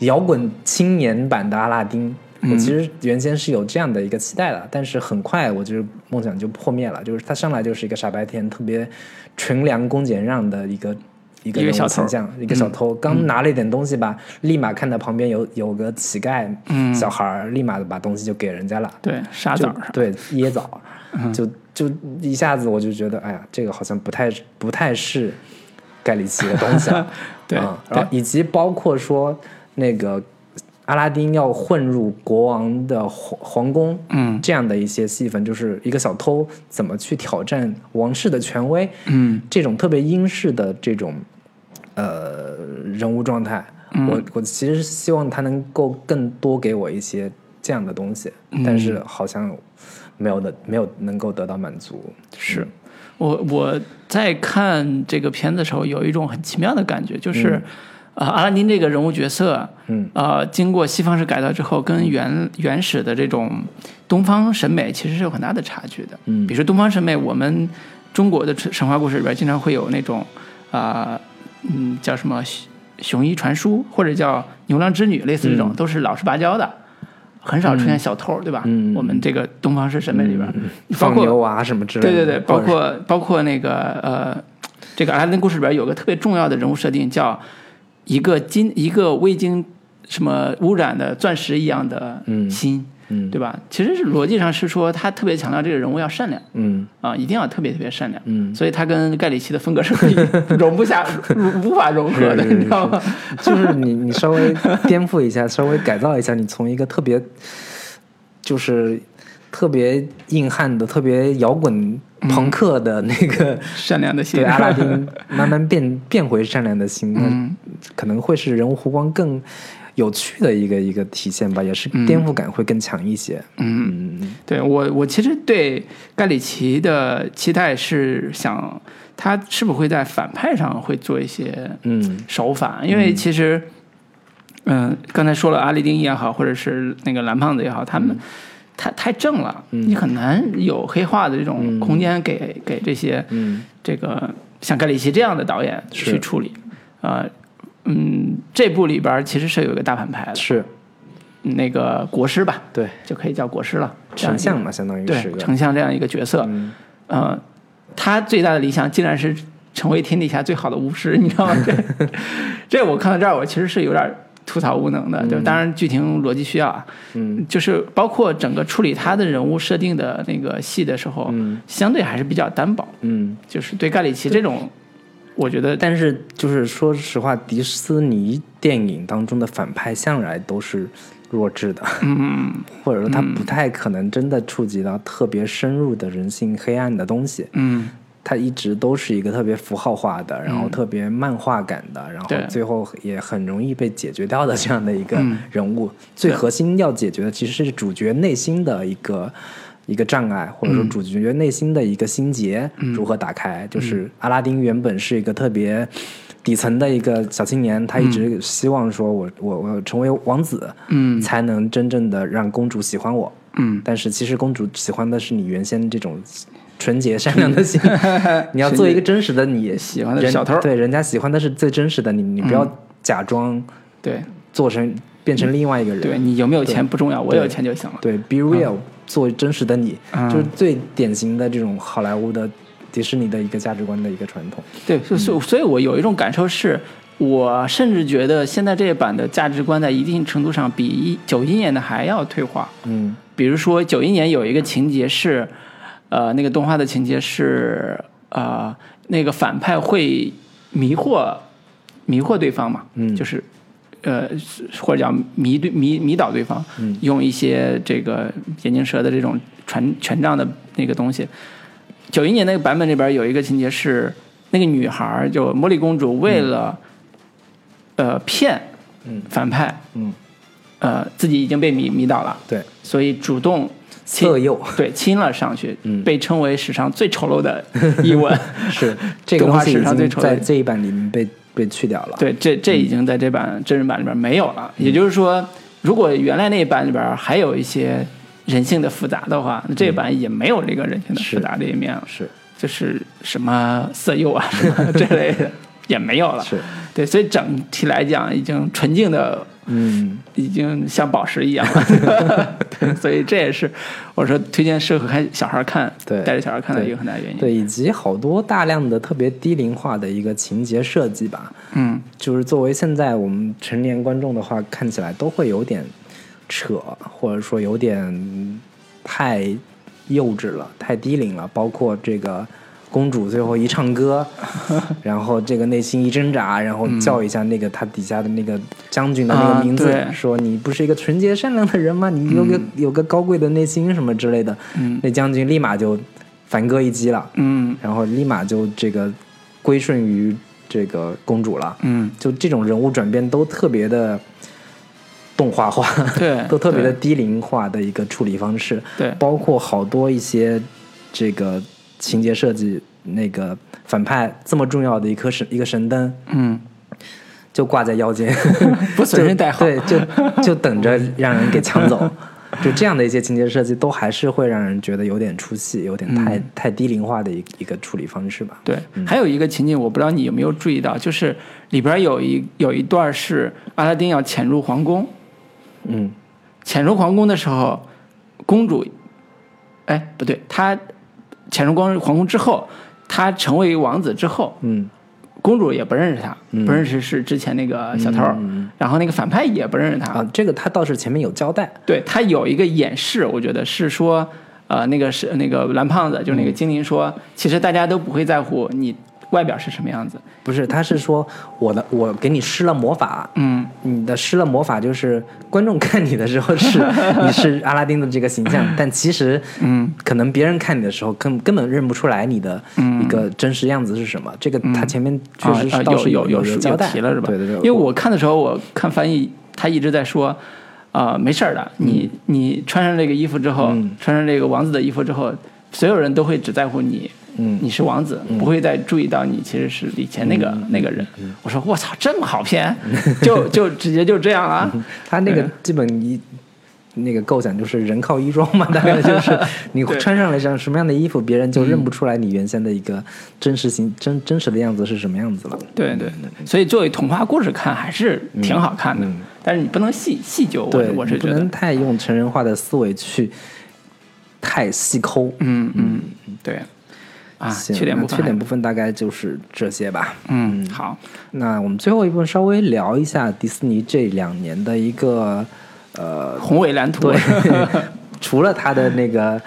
[0.01, 2.15] 摇滚青年版的阿拉丁？
[2.43, 7.03] 我其实原先是有这样的一个期待的，但是很快我就是梦想就破灭了。
[7.03, 8.89] 就是他上来就是一个傻白甜、特别
[9.37, 10.97] 纯良、恭俭让的一个
[11.43, 12.95] 一个一个小偷形象，一个小偷。
[12.95, 18.93] 刚拿了一点东西吧，立马看到旁边有有个乞丐嗯小孩，立马把东西就给人家了。
[19.03, 20.81] 对，沙枣，对椰枣，
[21.13, 21.33] 嗯。
[21.33, 21.89] 就就
[22.21, 24.29] 一下子我就觉得，哎呀，这个好像不太
[24.59, 25.33] 不太是
[26.03, 27.07] 盖里奇的东西啊。
[27.47, 29.39] 对啊然后以及包括说
[29.77, 30.21] 那个
[30.89, 34.41] 阿拉丁要混入国王的皇皇宫，嗯。
[34.41, 39.39] 这样的一些戏份，就是一个小偷怎么去挑战王室的权威，嗯。
[39.51, 41.15] 这种特别英式的这种
[41.95, 43.63] 呃人物状态，
[43.93, 44.09] 嗯。
[44.09, 47.31] 我我其实希望他能够更多给我一些
[47.61, 48.63] 这样的东西，嗯。
[48.65, 49.55] 但是好像
[50.17, 52.03] 没有的没有能够得到满足。
[52.39, 52.67] 是。
[53.19, 53.79] 我我
[54.09, 57.61] 在看这个片子的时候，有一种很奇妙的感觉，就是。
[58.19, 63.63] 啊、阿拉丁这个人物角色，嗯，呃，经过西方式改造之后，跟原原始的这种
[64.09, 66.19] 东方审美其实是有很大的差距的。
[66.25, 67.71] 嗯比如说东方审美，我们
[68.13, 70.27] 中国的神话故事里边经常会有那种
[70.73, 71.21] 啊、
[71.63, 72.69] 嗯，叫什么雄
[73.01, 76.69] 雄鹰传书，或者叫牛郎织女，类似这种，都是老实巴交的，
[77.41, 78.63] 很少出现小偷，对吧？
[78.65, 84.37] 嗯我们这个东方式审美里边，包放括牛娃什么之类的，对对对，包括包括那个呃，
[84.97, 87.39] 这个阿拉丁故事里边有个特别重要的人物设定，叫
[88.09, 89.65] 一个金一个未经
[90.09, 93.59] 什么污染的钻石一样的嗯心，嗯对吧？
[93.69, 98.23] 其实是逻辑上是说他特别强调这个人物要善良嗯啊，一定要特别特别善良。
[98.25, 100.17] 嗯，所以他跟盖里奇的风格是可以
[100.59, 101.07] 融不下、
[101.63, 103.01] 无法融合的，你知道吗？
[103.43, 104.55] 就是你你稍微
[104.87, 107.23] 颠覆一下，稍微改造一下，你从一个特别
[108.41, 108.99] 就是
[109.51, 113.59] 特别硬汉的、特别摇滚朋克的那个。
[113.75, 117.57] 善良的心对，阿拉丁 慢慢变变回善良的心，那嗯
[117.95, 119.41] 可能会是人物弧光更
[119.95, 123.43] 有趣的一个一个体现吧，也是颠覆感会更强一些。
[123.57, 124.19] 嗯。
[124.21, 125.85] 嗯对我，我其实对
[126.15, 128.81] 盖里奇的期待是想
[129.17, 133.63] 他是不是会在反派上会做一些嗯手法，因为其实，
[134.65, 138.17] 嗯、刚才说了阿拉丁也好，或者是那个蓝胖子也好，他们。
[138.79, 143.63] 太太正了，你很难有黑化的这种空间给、给这些嗯。
[143.83, 146.53] 这个像盖里奇这样的导演去处理。
[147.01, 147.29] 呃，
[147.85, 150.65] 嗯，这部里边其实是有一个大反派的，是。
[151.43, 152.87] 那个国师吧，对。
[153.07, 156.73] 就可以叫国师了，丞相嘛，相当于对是个丞相这样一个角色，嗯。
[157.07, 157.39] 呃，
[157.97, 159.35] 他最大的理想竟然是
[159.73, 161.57] 成为天底下最好的巫师，你知道吗？
[161.65, 161.75] 这
[162.69, 164.15] 这我看到这儿，我其实是有点
[164.49, 167.47] 吐槽无能的，就当然剧情逻辑需要啊，嗯。
[167.47, 171.61] 就是包括整个处理他的人物设定的那个戏的时候，嗯。
[171.67, 173.37] 相对还是比较单薄，嗯。
[173.47, 174.69] 就是对盖里奇这种，
[175.35, 180.89] 我觉得但是就是说实话，迪斯尼电影当中的反派向来都是
[181.31, 182.51] 弱智的，嗯。
[182.83, 187.47] 或者说他不太可能真的触及到特别深入的人性黑暗的东西。
[187.53, 187.89] 嗯
[188.29, 195.39] 它一直都是一个特别符号化的，然后特别漫画感的，然后最后也很容易被解决掉的这样的一个嗯。
[195.51, 195.91] 人物。
[196.15, 199.33] 最核心要解决的其实是主角内心的一个
[199.87, 203.67] 一个障碍，或者说主角内心的一个心结如何打开。
[203.71, 205.89] 就是阿拉丁原本是一个特别。
[206.45, 211.19] 底层的一个小青年，他一直希望说我我我成为王子，嗯。
[211.21, 213.31] 才能真正的让公主喜欢我。
[213.59, 216.19] 嗯，但是其实公主喜欢的是你原先这种
[216.79, 217.81] 纯洁善良的心，
[218.53, 220.59] 你要做一个真实的你，喜欢的人小偷。
[220.61, 222.73] 对，人家喜欢的是最真实的你，你不要嗯。
[223.03, 223.63] 假装
[224.03, 224.21] 对。
[224.53, 226.01] 做成变成另外一个人。
[226.01, 227.99] 对，你有没有钱不重要，我有钱就行了。
[228.01, 228.75] 对，be real，、
[229.07, 230.29] 做真实的你，嗯。
[230.29, 232.49] 就是最典型的这种好莱坞的
[232.91, 234.63] 迪士尼的一个价值观的一个传统。
[234.87, 236.81] 对，所以所以，我有一种感受是，
[237.19, 242.69] 我甚至觉得现在这一版的价值观在一定程度上比一九一年的还要退化。
[242.85, 243.15] 嗯。
[243.37, 245.47] 比如说九一年有一个情节是，
[246.09, 247.99] 呃，那个动画的情节是，
[248.31, 248.75] 呃，
[249.09, 250.33] 那个反派会
[250.71, 251.37] 迷惑
[252.07, 253.15] 迷惑对方嘛，嗯。
[253.15, 253.43] 就是。
[254.03, 254.29] 呃，
[254.81, 256.97] 或者叫迷对迷迷倒对方，嗯。
[257.01, 258.33] 用一些这个
[258.63, 260.47] 眼镜蛇的这种权权杖的
[260.77, 261.27] 那个东西。
[262.09, 264.15] 九一年那个版本里边有一个情节是，
[264.51, 266.79] 那个女孩就茉莉公主为了、
[267.97, 268.63] 呃骗
[269.05, 269.21] 嗯。
[269.29, 270.13] 反派，嗯，
[270.79, 273.69] 呃自己已经被迷迷倒了，对，所以主动
[274.09, 277.63] 亲色诱 对亲了上去，嗯被称为史上最丑陋的
[278.03, 278.35] 一吻。
[278.73, 278.97] 是
[279.27, 280.31] 这个 动画史上最丑的。
[280.31, 282.17] 在这一版里面被被去掉了。
[282.19, 284.73] 对，这这已经在这版真人版里边没有了。
[284.79, 285.47] 也就是说，
[285.83, 287.99] 如果原来那一版里边还有一些
[288.47, 295.51] 人性的复杂的话，那这一版也没有这个人性的复杂这一面了，是就是什么色诱啊什么这类的
[295.87, 296.43] 也没有了。
[296.43, 296.59] 是，
[296.99, 297.41] 对，所以整
[297.71, 302.59] 体来讲，已经纯净的嗯，已经像宝石一样了。
[302.81, 303.71] 对，所以这也是
[304.17, 307.39] 我说推荐适合看小孩看，对带着小孩看的一个很大原因。
[307.39, 315.85] 对，以及好多大量的特别低龄化的一个情节设计吧，嗯，就是作为现在我们成年观众的话，看起来都会有点
[316.49, 318.61] 扯，或者说有点
[319.05, 319.47] 太
[320.09, 321.49] 幼稚了，太低龄了。
[321.55, 322.45] 包括这个
[322.91, 324.27] 公主最后一唱歌，
[325.03, 328.59] 然后这个内心一挣扎，然后叫一下那个他底下的那个
[328.91, 330.07] 将军的那啊个名字，对。
[330.13, 332.09] 说你不是一个纯洁善良的人吗？
[332.11, 334.57] 你有个、有个高贵的内心什么之类的。
[334.79, 334.99] 嗯。
[335.03, 335.99] 那将军立马就
[336.47, 337.77] 反戈一击了，嗯。
[337.83, 339.13] 然后立马就这个
[339.61, 340.35] 归顺于
[340.69, 341.77] 这个公主了。
[341.83, 344.19] 嗯，就这种人物转变都特别的
[345.37, 345.87] 动画化，
[346.19, 346.43] 对。
[346.49, 349.15] 都特别的低龄化的一个处理方式，对。
[349.19, 350.61] 包括好多一些
[351.13, 351.63] 这个
[351.99, 356.61] 情节设计，那个反派这么重要的一颗神一个神灯，嗯，
[357.53, 358.35] 就挂在腰间，
[358.97, 359.65] 不随身带好。
[359.65, 359.99] 对，就
[360.43, 362.09] 就等着让人给抢走。
[362.63, 368.59] 就这样的一些情节设计，都还是会让人觉得有点出戏，有点太、太低龄化的一一个处理方式吧。
[368.65, 368.75] 对，
[369.07, 371.37] 还有一个情景，我不知道你有没有注意到，就是
[371.71, 375.07] 里边有一有一段是阿拉丁要潜入皇宫，
[375.85, 376.11] 嗯
[376.65, 377.87] 潜入皇宫的时候，
[378.47, 378.83] 公主，
[379.85, 380.77] 哎，不对，他
[381.51, 382.69] 潜入光皇宫之后，
[383.09, 384.89] 他成为王子之后，嗯。
[385.41, 386.67] 公主也不认识他，嗯。
[386.67, 394.29] 不认识是之前那个小偷，嗯然后那个反派也不认识他，啊，这个他倒是前面有交代，对他有一个演示，我觉得是说，
[394.67, 398.95] 呃，那个是那个蓝胖子，就是那个精灵说，其实大家都不会在乎你
[399.31, 401.27] 外表是什么样子，不是，他是说
[401.59, 406.79] 我的我给你施了魔法，嗯，你的施了魔法就是观众看你的时候是
[407.23, 412.63] 你是阿拉丁的这个形象， 但其实嗯，可能别人看你的时候根根本认不出来你的
[413.03, 414.33] 一个真实样子是什么。
[414.41, 416.89] 这个他前面确实倒是有有有交代。
[416.91, 417.29] 提了是吧？
[417.29, 420.35] 对对对，因为我看的时候，我看翻译，他一直在说，
[420.93, 423.91] 啊、没事儿的，你你穿上这个衣服之后，嗯。
[424.01, 425.31] 穿上这个王子的衣服之后，
[425.71, 427.11] 所有人都会只在乎你。
[427.39, 427.59] 嗯。
[427.63, 430.67] 你是王子，不会再注意到你其实是以前那个、嗯。
[430.71, 431.07] 那个人。
[431.43, 432.77] 我说我操，这么好骗，
[433.23, 434.71] 就就直接就这样了。
[435.09, 436.21] 他那个基本一。
[436.95, 439.39] 那个构想就是人靠衣装嘛，大概就是
[439.71, 439.97] 你对。
[440.01, 443.01] 穿上了像什么样的衣服，别人就认不出来你原先的一个
[443.39, 445.57] 真实形真真实的样子是什么样子了。
[445.77, 449.21] 对对对，所以作为童话故事看还是挺好看的，嗯。
[449.45, 451.35] 但是你不能细细究，我是觉得。
[451.35, 453.31] 不能，太用成人化的思维去
[454.41, 455.33] 太细抠。
[455.39, 456.01] 嗯嗯，
[456.43, 456.61] 对，
[457.39, 458.17] 啊，缺点部分。
[458.17, 460.15] 缺点部分大概就是这些吧。
[460.29, 460.97] 嗯，好，
[461.31, 465.45] 那我们最后一部分稍微聊一下迪士尼这两年的一个
[465.93, 467.19] 呃，宏伟蓝图，对，
[468.21, 469.41] 除了它的那个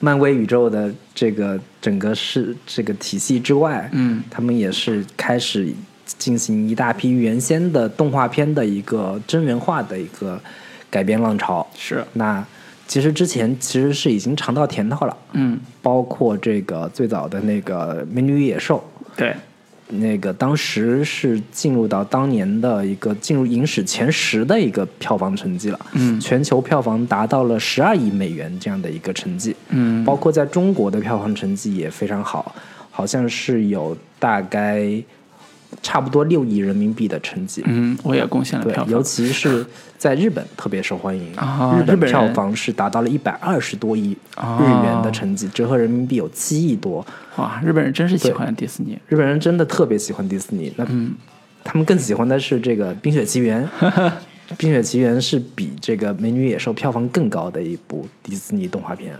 [0.00, 4.22] 漫威宇宙的这个整个是这个体系之外，嗯。
[4.30, 5.66] 他们也是开始
[6.04, 10.40] 进行一大批原先的动画片的一个真人化的一个
[10.90, 11.66] 改编浪潮。
[11.76, 12.44] 是，那
[12.88, 18.82] 其实之前其实是已经尝到甜头了，嗯，包括这个最早的那个《美女与野兽》，
[19.18, 19.36] 对，
[19.88, 26.18] 那个当时是进入到当年的一个进入影史前十的一个票房成绩了，嗯。
[26.18, 32.54] 全球票房达到了十二亿美元这样的一个成绩，嗯，包括在中国的票房成绩也非常好，
[32.90, 34.90] 好像是有大概
[35.82, 37.62] 差不多六亿人民币的成绩。
[37.66, 39.64] 嗯，我也贡献了对票，房，尤其是
[39.96, 47.06] 在日本特别受欢迎，啊日本票房是达到了一百二十多亿哦日元的成绩，折合人民币有七亿多。
[47.36, 48.98] 哇，日本人真是喜欢迪士尼。
[49.08, 51.14] 日本人真的特别喜欢迪士尼，那、嗯
[51.64, 53.68] 他们更喜欢的是这个《冰雪奇缘》。
[54.56, 59.12] 《冰雪奇缘》是比这个《美女野兽》票房更高的一部迪士尼动画片。《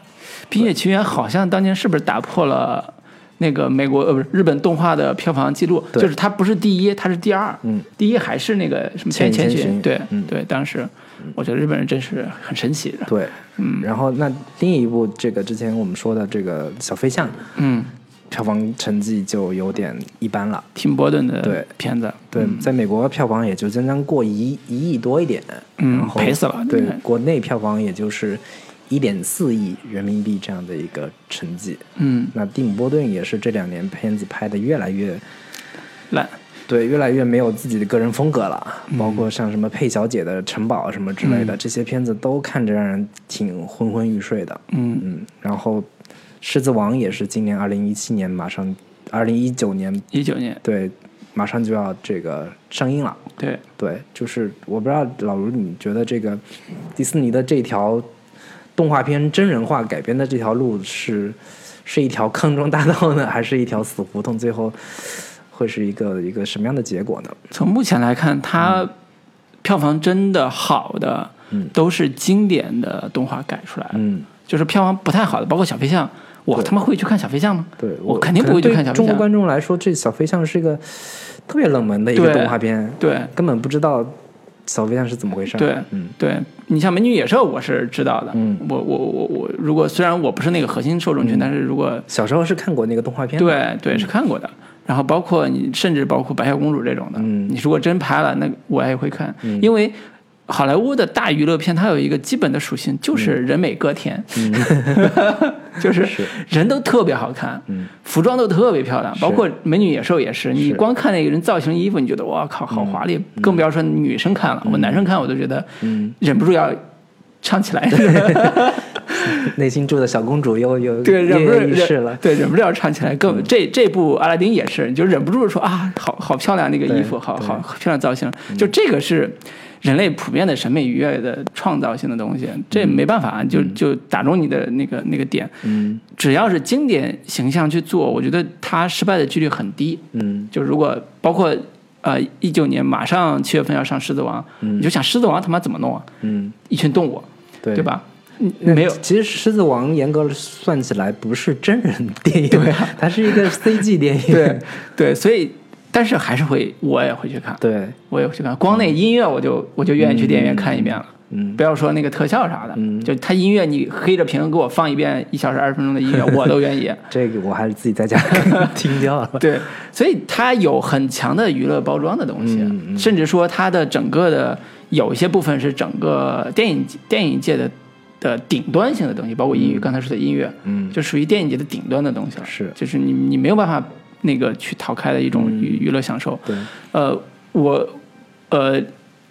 [0.49, 2.95] 冰雪奇缘》好像当年是不是打破了
[3.39, 5.83] 那个美国呃不是日本动画的票房记录？
[5.93, 7.57] 就是它不是第一，它是第二。
[7.63, 9.81] 嗯，第一还是那个什么千与千寻？
[9.81, 10.87] 对、嗯对，当时
[11.35, 12.99] 我觉得日本人真是很神奇的。
[13.07, 13.27] 对，
[13.57, 14.31] 嗯，然后那
[14.61, 17.85] 另一部这个之前我们说的这个小飞象，嗯，
[18.29, 20.63] 票房成绩就有点一般了。
[20.75, 25.43] tim 波顿的对片子，对，在美国票房也就将将过一一亿多一点，
[25.79, 28.39] 嗯赔死了对对，国内票房也就是
[28.89, 31.79] 一点四亿人民币这样的一个成绩。
[31.97, 35.19] 嗯，那蒂姆·波顿也是这两年片子拍的越来越
[36.11, 36.29] 烂。
[36.67, 44.61] 对，越来越没有自己的个人风格了，嗯包括像什么佩小姐的城堡什么之类的，这些片子都看着让人挺昏昏欲睡的。
[44.73, 45.81] 嗯嗯，然后
[46.43, 48.77] 《狮子王》也是今年二零一七年马上，
[49.11, 50.91] 二零一九年一九年，对，
[51.33, 53.17] 马上就要这个上映了。
[53.39, 56.39] 对，对，就是我不知道老卢，你觉得这个
[56.95, 58.03] 迪士尼的这条
[58.79, 61.35] 动画片真人化改编的这条路是
[61.85, 64.39] 是一条康庄大道呢， 还是一条死胡同？
[64.39, 64.73] 最后
[65.51, 67.31] 会是一个一个什么样的结果呢？
[67.51, 68.89] 从目前来看，它
[69.63, 73.95] 票房真的好的，嗯都是经典的动画改出来的。
[73.95, 76.09] 嗯，就是票房不太好的，包括小飞象，
[76.45, 77.67] 我他妈会去看小飞象吗？
[77.77, 78.95] 对我肯定不会去看小飞象。
[78.95, 80.79] 中国观众来说，这小飞象是一个
[81.49, 84.07] 特别冷门的一个动画片，对根本不知道
[84.69, 85.57] 小飞象是怎么回事。
[85.57, 86.09] 对嗯。
[86.17, 86.39] 对，
[86.69, 88.31] 你像《美女与野兽》，我是知道的。
[88.35, 88.57] 嗯。
[88.69, 94.49] 我我我我，如果虽然我不是那个核心受众群，但是如果小时候是看过那个动画片，对对是看过的。
[94.87, 97.49] 然后包括你，甚至包括白雪公主这种的，嗯。
[97.49, 99.93] 你如果真拍了，那我也会看，因为
[100.47, 104.23] 好莱坞的大娱乐片，它有一个基本的属性，就是人美歌甜，
[105.81, 106.07] 就是
[106.49, 107.61] 人都特别好看，
[108.05, 115.65] 服装都特别漂亮，包括美女野兽也是，你光看那个人造型衣服，你觉得哇靠，好华丽，更不要说女生看了，我男生看我都觉得
[116.21, 116.73] 忍不住要
[117.41, 117.89] 唱起来，
[119.57, 122.17] 内心住的小公主又又对，忍不住跃跃欲试了。
[122.21, 123.15] 对，忍不住要唱起来。
[123.17, 128.31] 更这这部阿拉丁也是，你就忍不住说啊，好好漂亮那个衣服，好好漂亮造型。
[128.57, 129.31] 就这个是
[129.81, 135.49] 人类普遍的审美愉悦的创造性的东西，这没办法，就就打中你的那个那个点。
[135.63, 139.99] 嗯只要是经典形象去做，我觉得它失败的几率很低。
[140.13, 141.57] 嗯就如果包括
[142.01, 146.03] 呃一九年马上七月份要上《狮子王》，你就想《狮子王》他妈怎么弄啊？
[146.23, 147.23] 嗯，一群动物，
[147.63, 147.85] 对对？
[147.85, 148.03] 吧？
[148.61, 154.23] 没有其实《狮子王》严格算起来不是真人电影，对、它是一个 CG 电影。
[154.33, 154.59] 对
[154.97, 155.51] 对，所以
[155.91, 158.55] 但是还是会，我也会去看，对，我也会去看。
[158.57, 161.05] 光那音乐我就我就愿意去电影院看一遍了。
[161.31, 166.91] 嗯不要说那个特效啥的，嗯就他音乐你黑着屏给我放一遍一小时二十分钟的音乐， 我都愿意。
[167.11, 168.19] 这个我还是自己在家
[168.75, 169.31] 听掉了。
[169.39, 169.59] 对，
[169.93, 174.59] 所以它有很强的娱乐包装的东西，嗯嗯甚至说它的整个的
[174.89, 177.71] 有一些部分是整个电影电影界的
[178.21, 182.45] 的顶端性的东西，包括音乐，刚才说的音乐，嗯就属于电影界的顶端的东西了。
[182.47, 183.87] 是就是你你没有办法
[184.23, 186.39] 那个去逃开的一种娱娱乐享受。
[186.45, 186.57] 对，
[186.93, 187.19] 呃，
[187.53, 187.89] 我
[188.49, 188.83] 呃，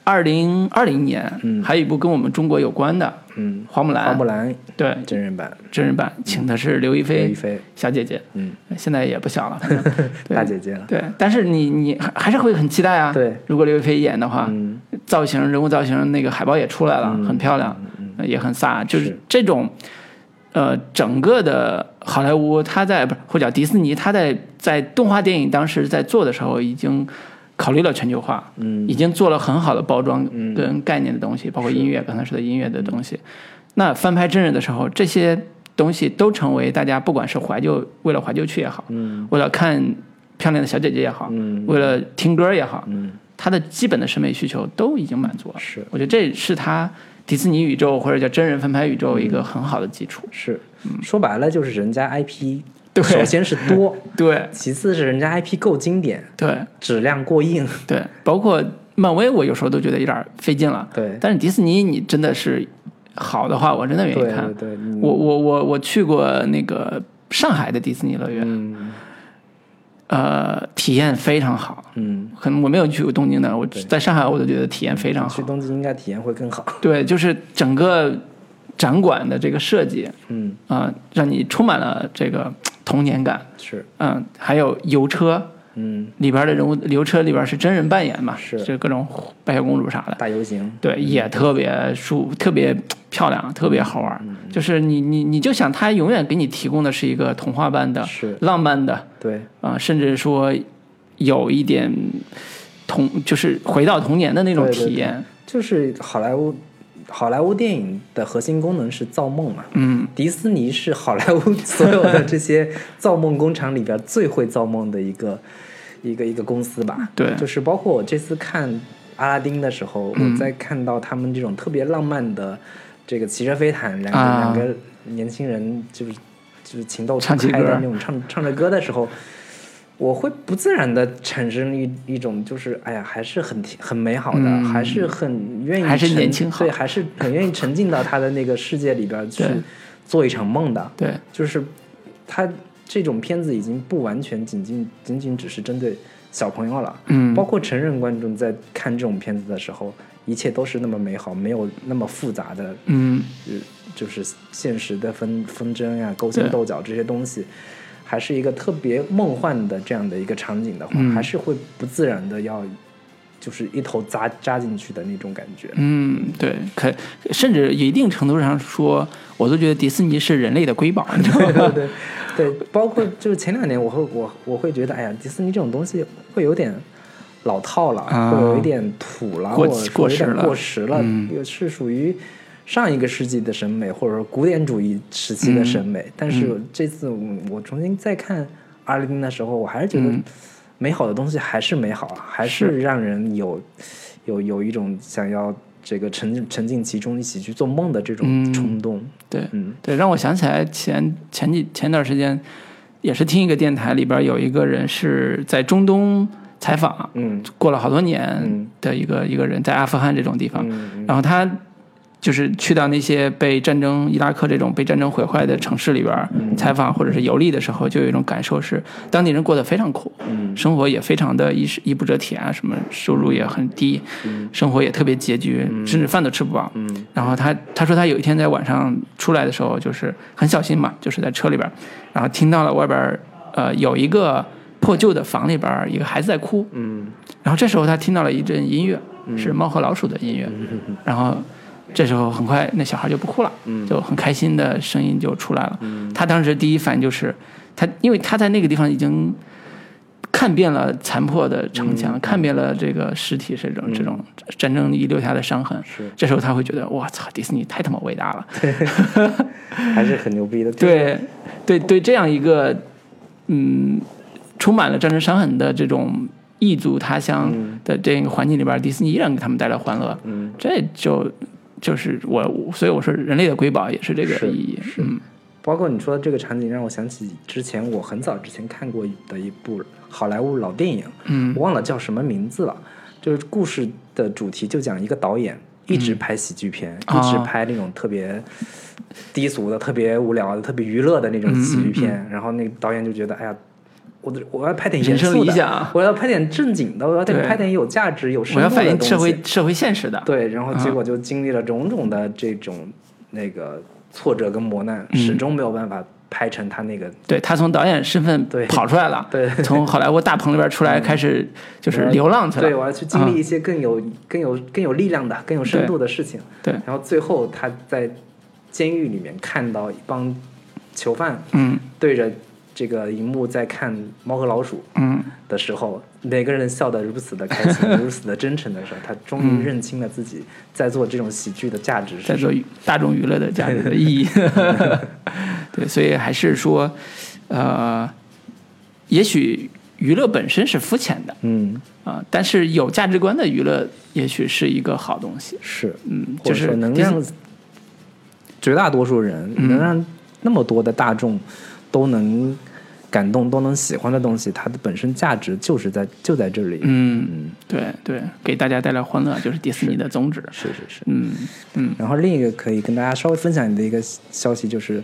[0.04, 1.62] 二零二零年、嗯。
[1.64, 4.98] 还有一部跟我们中国有关的嗯，《花木兰》，花木兰对。
[5.06, 9.60] 真人版，真人版，请的是刘亦菲刘亦菲，小姐姐，嗯，现在也不小了，
[10.30, 10.86] 大姐姐了。
[10.88, 13.12] 对，但是你你还还是会很期待啊。
[13.14, 14.80] 对，如果刘亦菲演的话，嗯。
[15.06, 17.26] 造型人物造型那个海报也出来了，嗯。
[17.26, 17.76] 很漂亮，
[18.18, 19.20] 呃也很飒，就是是。
[19.28, 19.70] 这种。
[20.58, 27.06] 呃，整个的好莱坞，他在不是或者叫迪士尼，他在在动画电影当时在做的时候，已经
[27.56, 28.88] 考虑了全球化，嗯。
[28.90, 33.20] 已经做了很好的包装嗯跟概念的东西，包括音乐，刚才说的音乐的东西。
[33.76, 35.40] 那翻拍真人的时候，这些
[35.76, 39.28] 东西都成为大家不管是怀旧，为了怀旧去也好，嗯。
[39.30, 39.80] 为了看
[40.40, 41.64] 漂亮的小姐姐也好，嗯。
[41.68, 45.60] 为了听歌也好，嗯，它的基本的审美需求都已经满足了。
[45.60, 45.86] 是。
[45.92, 46.90] 我觉得这是它
[47.28, 50.28] 迪士尼宇宙或者叫真人翻拍宇宙嗯一个很好的基础。
[50.32, 50.60] 是，
[51.04, 52.62] 说白了就是人家 IP，
[52.94, 57.68] 对首先是多， 对其次是人家 IP 够经典，对质量过硬。
[57.86, 58.64] 对，包括
[58.96, 60.88] 漫威，我有时候都觉得有点费劲了。
[60.94, 62.66] 对但是迪士尼，你真的是
[63.16, 64.52] 好的话，我真的愿意看。
[64.56, 64.70] 对
[65.02, 68.92] 我我我我去过那个上海的迪士尼乐园，嗯
[70.08, 71.84] 呃，体验非常好。
[71.96, 75.36] 嗯，可能我没有去过东京的，我在上海我都觉得体验非常好。
[75.36, 76.66] 去东京应该体验会更好。
[76.80, 78.16] 对，就是整个
[78.78, 82.54] 展馆的这个设计，嗯，啊、让你充满了这个
[82.86, 83.42] 童年感。
[83.58, 85.50] 是，嗯，还有油车，
[85.80, 88.60] 嗯，里边的人物刘彻里边是真人扮演嘛，是。
[88.64, 89.08] 就各种
[89.44, 92.76] 白雪公主啥的，大游行，对，也特别舒，特别
[93.12, 94.20] 漂亮，特别好玩。
[94.28, 94.36] 嗯。
[94.52, 98.36] 就是你你你就想，他永远给你提供的是一个童话般的、是。
[98.42, 100.52] 浪漫的对，啊、甚至说
[101.18, 101.94] 有一点
[102.88, 104.86] 童，就是回到童年的那种对对。
[104.88, 105.24] 体验。
[105.46, 106.54] 就是好莱坞，
[107.08, 109.64] 好莱坞电影的核心功能是造梦嘛。
[109.74, 115.40] 嗯，迪士尼是好莱坞 所有的这些造梦工厂里边最会造梦的一个
[116.02, 117.10] 一个一个公司吧。
[117.16, 117.36] 对。
[117.36, 118.70] 就是包括我这次看
[119.16, 120.34] 阿拉丁的时候，嗯。
[120.34, 122.58] 我在看到他们这种特别浪漫的
[123.06, 124.54] 这个骑着飞毯，两个、啊。
[124.56, 124.76] 两个
[125.06, 126.12] 年轻人就是
[126.64, 129.08] 就是情窦初开的那种唱唱着歌的时候。
[130.00, 134.64] 我会不自然的产生一一种就是哎呀，还是很很美好的，嗯。
[134.64, 136.64] 还是很愿意还是沉年轻好。
[136.64, 139.44] 对，还是很愿意沉浸到他的那个世界里边去
[140.06, 140.92] 做一场梦的。
[140.96, 141.64] 对，就是
[142.28, 142.48] 他
[142.88, 145.98] 这种片子已经不完全仅仅仅仅只是针对
[146.32, 149.94] 小朋友了，嗯，包括成人观众在看这种片子的时候，
[150.26, 153.22] 一切都是那么美好，没有那么复杂的，嗯。
[153.48, 153.54] 呃
[153.96, 157.44] 就是现实的纷纷争呀、勾心斗角这些东西。
[158.06, 161.12] 还是一个特别梦幻的这样的一个场景的话，嗯。
[161.12, 162.64] 还是会不自然的要，
[163.40, 165.70] 就是一头扎扎进去的那种感觉。
[165.76, 166.94] 嗯，对，可
[167.32, 169.08] 甚至一定程度上说，
[169.38, 171.72] 我都觉得迪士尼是人类的瑰宝，你知道对吗？
[171.74, 171.88] 对
[172.36, 176.74] 对对，包括就是前两年，我会我我会觉得，哎呀，迪士尼这种东西会有点
[177.44, 181.04] 老套了，啊会有一点土了，过过时了过时了，
[181.44, 182.16] 是属于
[182.66, 186.06] 上一个世纪的审美，或者说古典主义时期的审美。
[186.18, 187.18] 但是这次我
[187.50, 188.46] 我重新再看
[188.86, 190.24] 阿拉丁的时候，我还是觉得嗯
[190.78, 192.80] 美好的东西还是美好啊，还是是。
[192.80, 193.62] 让人有
[194.26, 195.54] 有有一种想要
[195.84, 198.54] 这个沉沉浸其中，一起去做梦的这种嗯。
[198.54, 199.02] 冲动。
[199.30, 199.74] 对，嗯。
[199.82, 202.40] 对，让我想起来前前几前段时间，
[203.02, 206.28] 也是听一个电台里边有一个人是在中东
[206.60, 207.42] 采访，嗯。
[207.58, 208.68] 过了好多年嗯。
[208.82, 211.06] 的一个、一个人，在阿富汗这种地方，嗯嗯。
[211.08, 211.50] 然后他
[212.20, 216.56] 就是去到那些被战争伊拉克这种被战争毁坏的城市里边嗯。
[216.58, 220.56] 采访或者是游历的时候，就有一种感受是，当地人过得非常苦，嗯。
[220.58, 224.02] 生活也非常的衣食衣不遮体啊，什么收入也很低，
[224.52, 226.72] 生活也特别拮据，甚至饭都吃不饱。
[226.74, 227.06] 嗯。
[227.14, 231.72] 然后他他说他有一天在晚上出来的时候，就是很小心嘛，就是在车里边，
[232.14, 233.20] 然后听到了外边
[233.54, 234.44] 呃有一个
[234.80, 237.06] 破旧的房里边一个孩子在哭，嗯。
[237.44, 239.00] 然后这时候他听到了一阵音乐，
[239.38, 240.50] 是猫和老鼠的音乐，
[241.06, 241.38] 然后
[241.94, 243.52] 这时候很快那小孩就不哭了，
[243.88, 245.80] 就很开心的声音就出来了。
[246.14, 247.34] 他当时第一反应就是
[247.76, 249.34] 他，因为他在那个地方已经
[250.32, 254.20] 看遍了残破的城墙，看遍了这个尸体这种、这种
[254.58, 255.82] 战争遗留下的伤痕。
[256.16, 258.46] 这时候他会觉得，我操，迪士尼太他妈伟大了。
[259.70, 260.72] 还是很牛逼的。
[260.74, 261.18] 对，
[261.66, 262.76] 对对，这样一个
[263.48, 264.00] 嗯，
[264.60, 266.28] 充满了战争伤痕的这种
[266.60, 267.52] 异族他乡
[267.84, 271.32] 的这个环境里边，迪士尼依然给他们带来欢乐，嗯，这就
[271.82, 275.20] 就是我，所以我说人类的瑰宝也是这个是意义，是嗯
[275.62, 282.76] 包括你说的这个场景，让我想起之前我很早之前看过的一部好莱坞老电影，嗯我忘了叫什么名字了。
[283.20, 288.42] 就是故事的主题就讲一个导演一直拍喜剧片，啊一直拍那种特别
[289.34, 292.26] 低俗的、特别无聊的、特别娱乐的那种喜剧片。
[292.32, 293.56] 然后那个导演就觉得，哎呀，
[294.28, 299.02] 我的我要拍点严人生肃的，理想我要拍点正经的，我要对拍点有价值、有深我要反映。
[299.02, 302.90] 社会社会现实的，对，然后结啊果就经历了种种的这种
[303.32, 307.10] 那个挫折跟磨难，嗯始终没有办法拍成他那个。
[307.26, 311.48] 对他从导演身份对跑出来了，对从好莱坞大棚里边出来，开始
[311.80, 316.42] 就是流浪去了，对，我要去经历啊一些更有、更有、更有力量的、更有深度的事情。
[316.62, 318.10] 对然后最后他在
[318.72, 320.36] 监狱里面看到一帮
[320.94, 322.30] 囚犯嗯对着
[322.78, 323.92] 这个荧幕在看
[324.24, 325.20] 《猫和老鼠》嗯
[325.50, 330.44] 的时候，每个人笑得如此的开心，如此的真诚的时候，他终于认清了自己
[330.76, 332.14] 在做这种喜剧的价值。
[332.24, 332.54] 在做
[332.86, 334.28] 大众娱乐的价值的意义。
[335.74, 336.92] 对，所以还是说，
[337.48, 338.08] 呃，
[339.08, 339.68] 也许
[339.98, 345.58] 娱乐本身是肤浅的嗯，啊、但是有价值观的娱乐也许是一个好东西。
[345.64, 347.20] 是，嗯，就是能让
[348.62, 350.06] 绝大多数人，嗯能让
[350.42, 351.40] 那么多的大众
[351.90, 352.56] 都能
[353.10, 356.80] 感动、都能喜欢的东西，它的本身价值就是在就在这里。
[356.84, 360.44] 嗯，嗯，对对，给大家带来欢乐就是迪士尼的宗旨。
[360.52, 361.02] 是是是。
[361.06, 361.32] 嗯
[361.76, 364.02] 嗯然后另一个可以跟大家稍微分享的一个
[364.32, 365.02] 消息就是，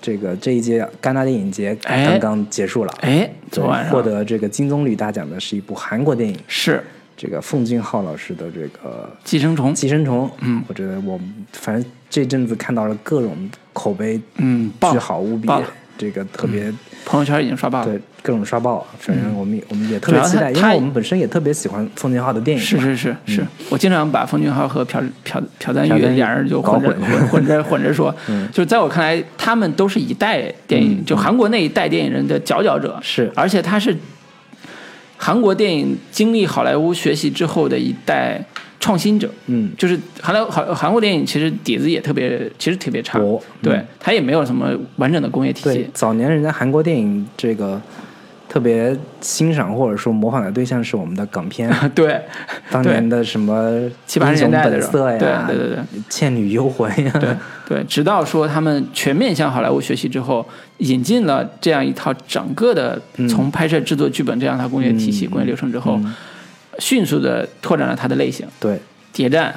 [0.00, 2.94] 这个这一届戛纳电影节哎刚刚结束了。
[3.00, 6.82] 哎，昨晚获得这个金棕榈大奖的是一部韩国电影，是
[7.16, 10.26] 这个奉俊昊老师的这个寄生虫《寄生虫》。
[10.40, 11.20] 嗯，我觉得我
[11.52, 15.48] 反正这阵子看到了各种口碑嗯，巨好无比
[15.96, 16.72] 这个特别、
[17.04, 17.86] 朋友圈已经刷爆了。
[17.86, 22.66] 对各种刷爆，反正我们也、我们也特别期待，因他为我们本身也特别喜欢奉俊昊的电影嘛。
[22.66, 28.14] 是是是是，我经常把奉俊昊和朴朴朴赞玉朴赞郁俩人就混着混混混着混着 说，
[28.50, 32.98] 就是在我看来，他们都是一代电影，就韩国那一代电影人的佼佼者。
[33.02, 33.30] 是。
[33.36, 33.94] 而且他是
[35.18, 38.42] 韩国电影经历好莱坞学习之后的一代
[38.84, 39.30] 创新者。
[39.46, 43.18] 嗯，就是韩莱韩韩国电影其实底子也特别，其实特别差。
[43.18, 45.88] 薄对嗯，他也没有什么完整的工业体系，。
[45.94, 47.80] 早年人家韩国电影这个
[48.46, 52.20] 特别欣赏或者说模仿的对象是我们的港片， 对，
[52.70, 56.02] 当年的什么七八十年代的色呀，对对对对。
[56.10, 57.30] 倩女幽魂呀，对
[57.66, 60.46] 对，直到说他们全面向好莱坞学习之后，
[60.78, 63.26] 引进了这样一套整个的嗯。
[63.26, 65.98] 从拍摄、制作、剧本这样一套工业体系、工业流程之后，
[66.78, 68.78] 迅速的拓展了它的类型，对，
[69.12, 69.54] 谍战、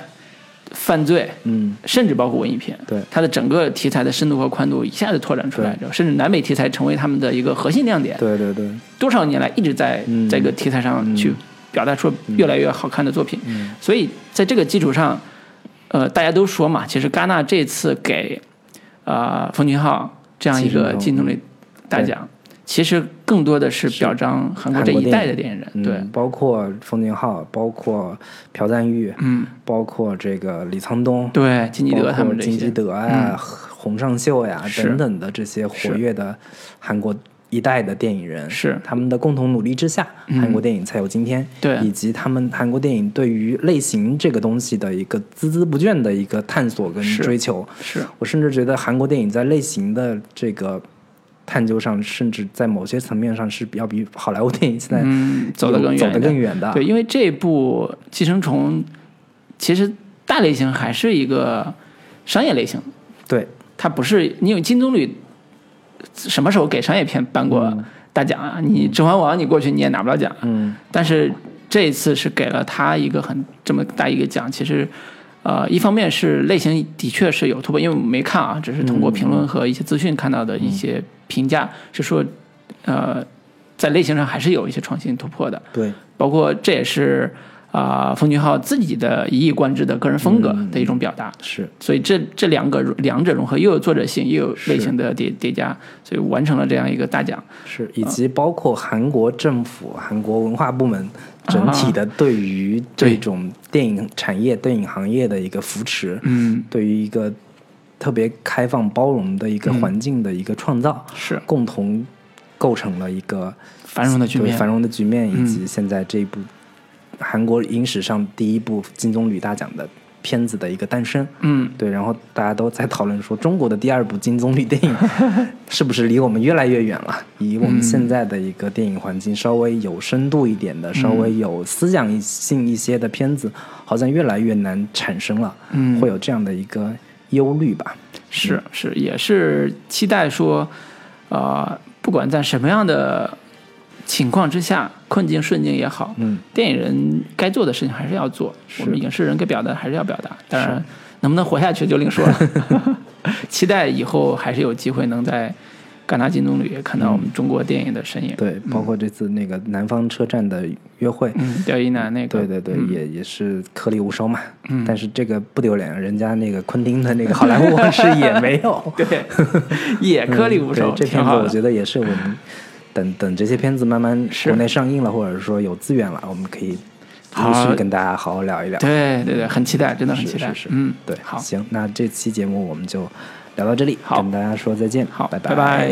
[0.71, 2.77] 犯罪，嗯，甚至包括文艺片。
[2.85, 3.01] 对。
[3.09, 8.17] 它的整个题材的深度和宽度一下子拓展出来之后，甚至南美题材成为他们的一个核心亮点。
[8.17, 11.33] 对对对，多少年来一直在嗯这个题材上去
[11.71, 13.39] 表达出越来越好看的作品。
[13.79, 15.19] 所以在这个基础上，
[15.89, 18.41] 呃，大家都说嘛，其实戛纳这次给
[19.05, 21.37] 啊冯俊浩这样一个金棕榈
[21.87, 22.27] 大奖，
[22.67, 25.71] 其实更多的是表彰韩国这一代的电影人。
[25.73, 28.15] 嗯对，包括奉俊昊，包括
[28.51, 34.83] 朴赞郁，嗯，包括这个李沧东，对，金基德他们这些，金基德呀、洪尚秀呀是。
[34.83, 36.35] 等等的这些活跃的
[36.77, 37.15] 韩国
[37.49, 38.77] 一代的电影人，是。
[38.83, 41.47] 他们的共同努力之下，韩国电影才有今天。
[41.61, 41.77] 对。
[41.77, 47.65] 以及他们韩国电影对于类型这个东西的一个孜孜不倦的一个探索跟追求。
[47.79, 48.01] 是。
[48.19, 50.81] 我甚至觉得韩国电影在类型的这个
[51.47, 56.71] 探究上，甚至在某些层面上是比要比好莱坞电影现在嗯走得更远走得更远的。
[56.73, 58.83] 对，因为这部《寄生虫》
[59.57, 59.89] 其实
[60.25, 61.73] 大类型还是一个
[62.25, 62.79] 商业类型，
[63.29, 65.09] 对它不是你有金棕榈，
[66.13, 67.75] 什么时候给商业片颁过
[68.11, 68.59] 大奖啊？
[68.61, 71.33] 你《指环王》你过去你也拿不了奖，嗯，但是
[71.69, 74.85] 这一次是给了他一个很这么大一个奖，其实。
[75.47, 82.21] 呃，一方面是类型的确是有突破，因为我没看啊，只是通过评论和一些资讯看到的一些评价，是说，
[82.83, 83.25] 呃，
[83.77, 85.61] 在类型上还是有一些创新突破的。
[85.71, 87.33] 对，包括这也是
[87.71, 91.31] 啊、奉俊昊自己的一以贯之的个人风格的一种表达。
[91.41, 95.73] 是所以这这两个两者融合，又有作者性，又有类型的叠叠加，
[96.03, 97.41] 所以完成了这样一个大奖。
[97.65, 101.07] 是，以及包括韩国政府、韩国文化部门
[101.47, 107.33] 整体的对于这种电影产业、电影行业的一个扶持，嗯，对于一个
[107.97, 111.41] 特别开放包容的一个环境的一个创造，是。
[111.45, 112.05] 共同
[112.57, 115.45] 构成了一个繁荣的局面繁荣的局面，以嗯。
[115.45, 116.39] 及现在这一部
[117.19, 119.87] 韩国影史上第一部金棕榈大奖的
[120.27, 121.25] 片子的一个诞生。
[121.39, 124.93] 嗯，对，然后大家都在讨论说，中国的第二部金棕榈电影
[125.69, 127.15] 是不是离我们越来越远了？
[127.37, 133.49] 以我们现在的一个电影环境，稍微有深度一点的、稍微有思想性一些的片子，
[133.85, 135.55] 好像越来越难产生了。
[135.71, 136.91] 嗯会有这样的一个
[137.29, 137.95] 忧虑吧？
[138.29, 140.67] 是是，也是期待说，
[141.29, 143.37] 呃，不管在什么样的
[144.07, 150.83] 情况之下，困境顺境也好，嗯，电影人该做的事情还是要做，我们影视人该表达还是要表达，当然
[151.19, 152.97] 能不能活下去就另说了。
[153.49, 155.53] 期待以后还是有机会能在
[156.07, 158.33] 戛纳金棕榈看到我们中国电影的身影。
[158.37, 160.65] 对，包括这次那个南方车站的
[160.99, 164.39] 约会，嗯，刁一男那个，对对对，嗯也也是颗粒无收嘛。
[164.69, 168.81] 嗯，但是这个不丢脸，人家那个昆汀的那个好莱坞往事也没有。
[168.95, 169.25] 对，
[169.99, 171.41] 也颗粒无收，这挺好的。
[171.41, 172.37] 片子我觉得也是我们
[172.97, 176.75] 等等这些片子慢慢国内上映了，或者说有资源了，我们可以
[177.31, 177.51] 好。
[177.51, 178.79] 陆续跟大家好好聊一聊。
[178.79, 180.47] 对对对，很期待，真的很期待。
[180.47, 180.61] 是是。
[180.63, 183.07] 是嗯，对，好，行，那这期节目我们就
[183.55, 184.23] 聊到这里，好。
[184.23, 185.87] 跟大家说再见，好，拜拜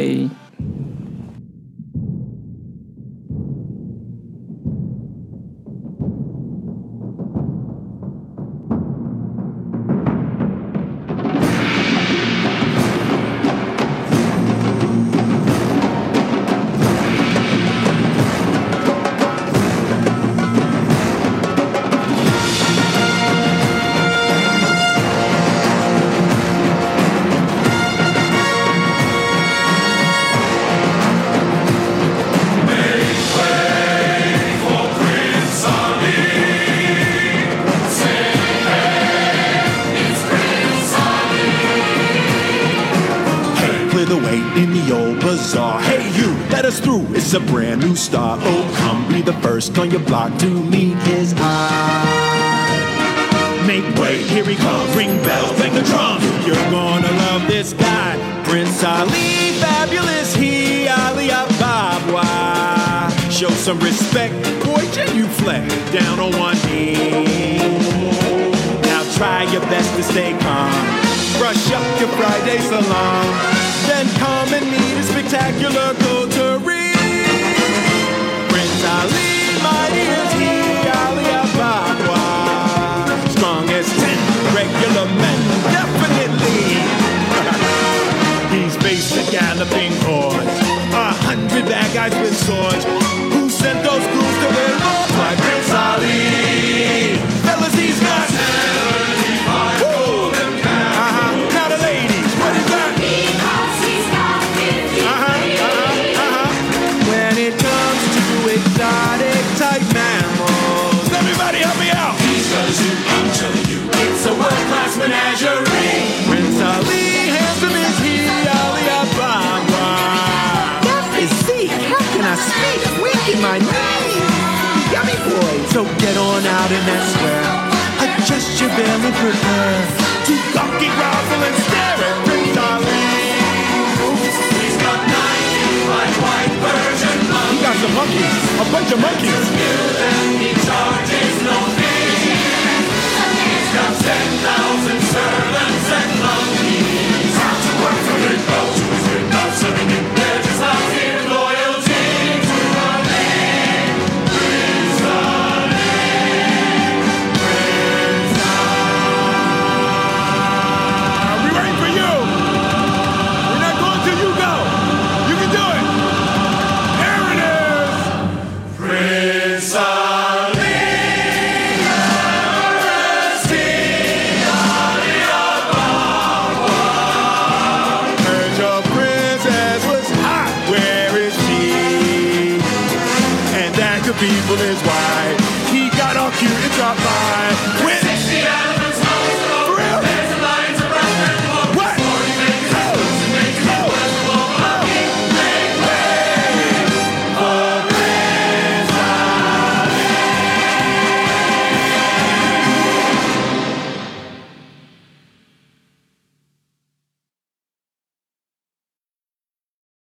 [50.07, 52.23] block to meet his eye.
[53.67, 54.95] Make way, here he comes.
[54.95, 56.23] Ring bells, bang the drums.
[56.45, 59.51] You're gonna love this guy, Prince Ali.
[59.59, 63.11] Fabulous, he Ali Ababa.
[63.31, 64.24] Show some respect.
[85.05, 85.39] gentleman,
[85.71, 86.65] definitely.
[88.57, 90.59] He's faced at galloping hordes,
[90.93, 93.04] A hundred bad guys with swords.
[125.99, 127.45] get on out in that square.
[128.05, 129.79] Adjust your veil and prepare
[130.25, 133.35] to donkey grovel and stare at Prince Darling.
[134.57, 137.53] He's got 95 white birds monkeys.
[137.53, 139.45] He got some monkeys, a bunch of monkeys.
[140.41, 142.33] he charges no fee.
[143.45, 147.33] He's got 10,000 servants and monkeys.
[147.37, 148.84] Time to work for the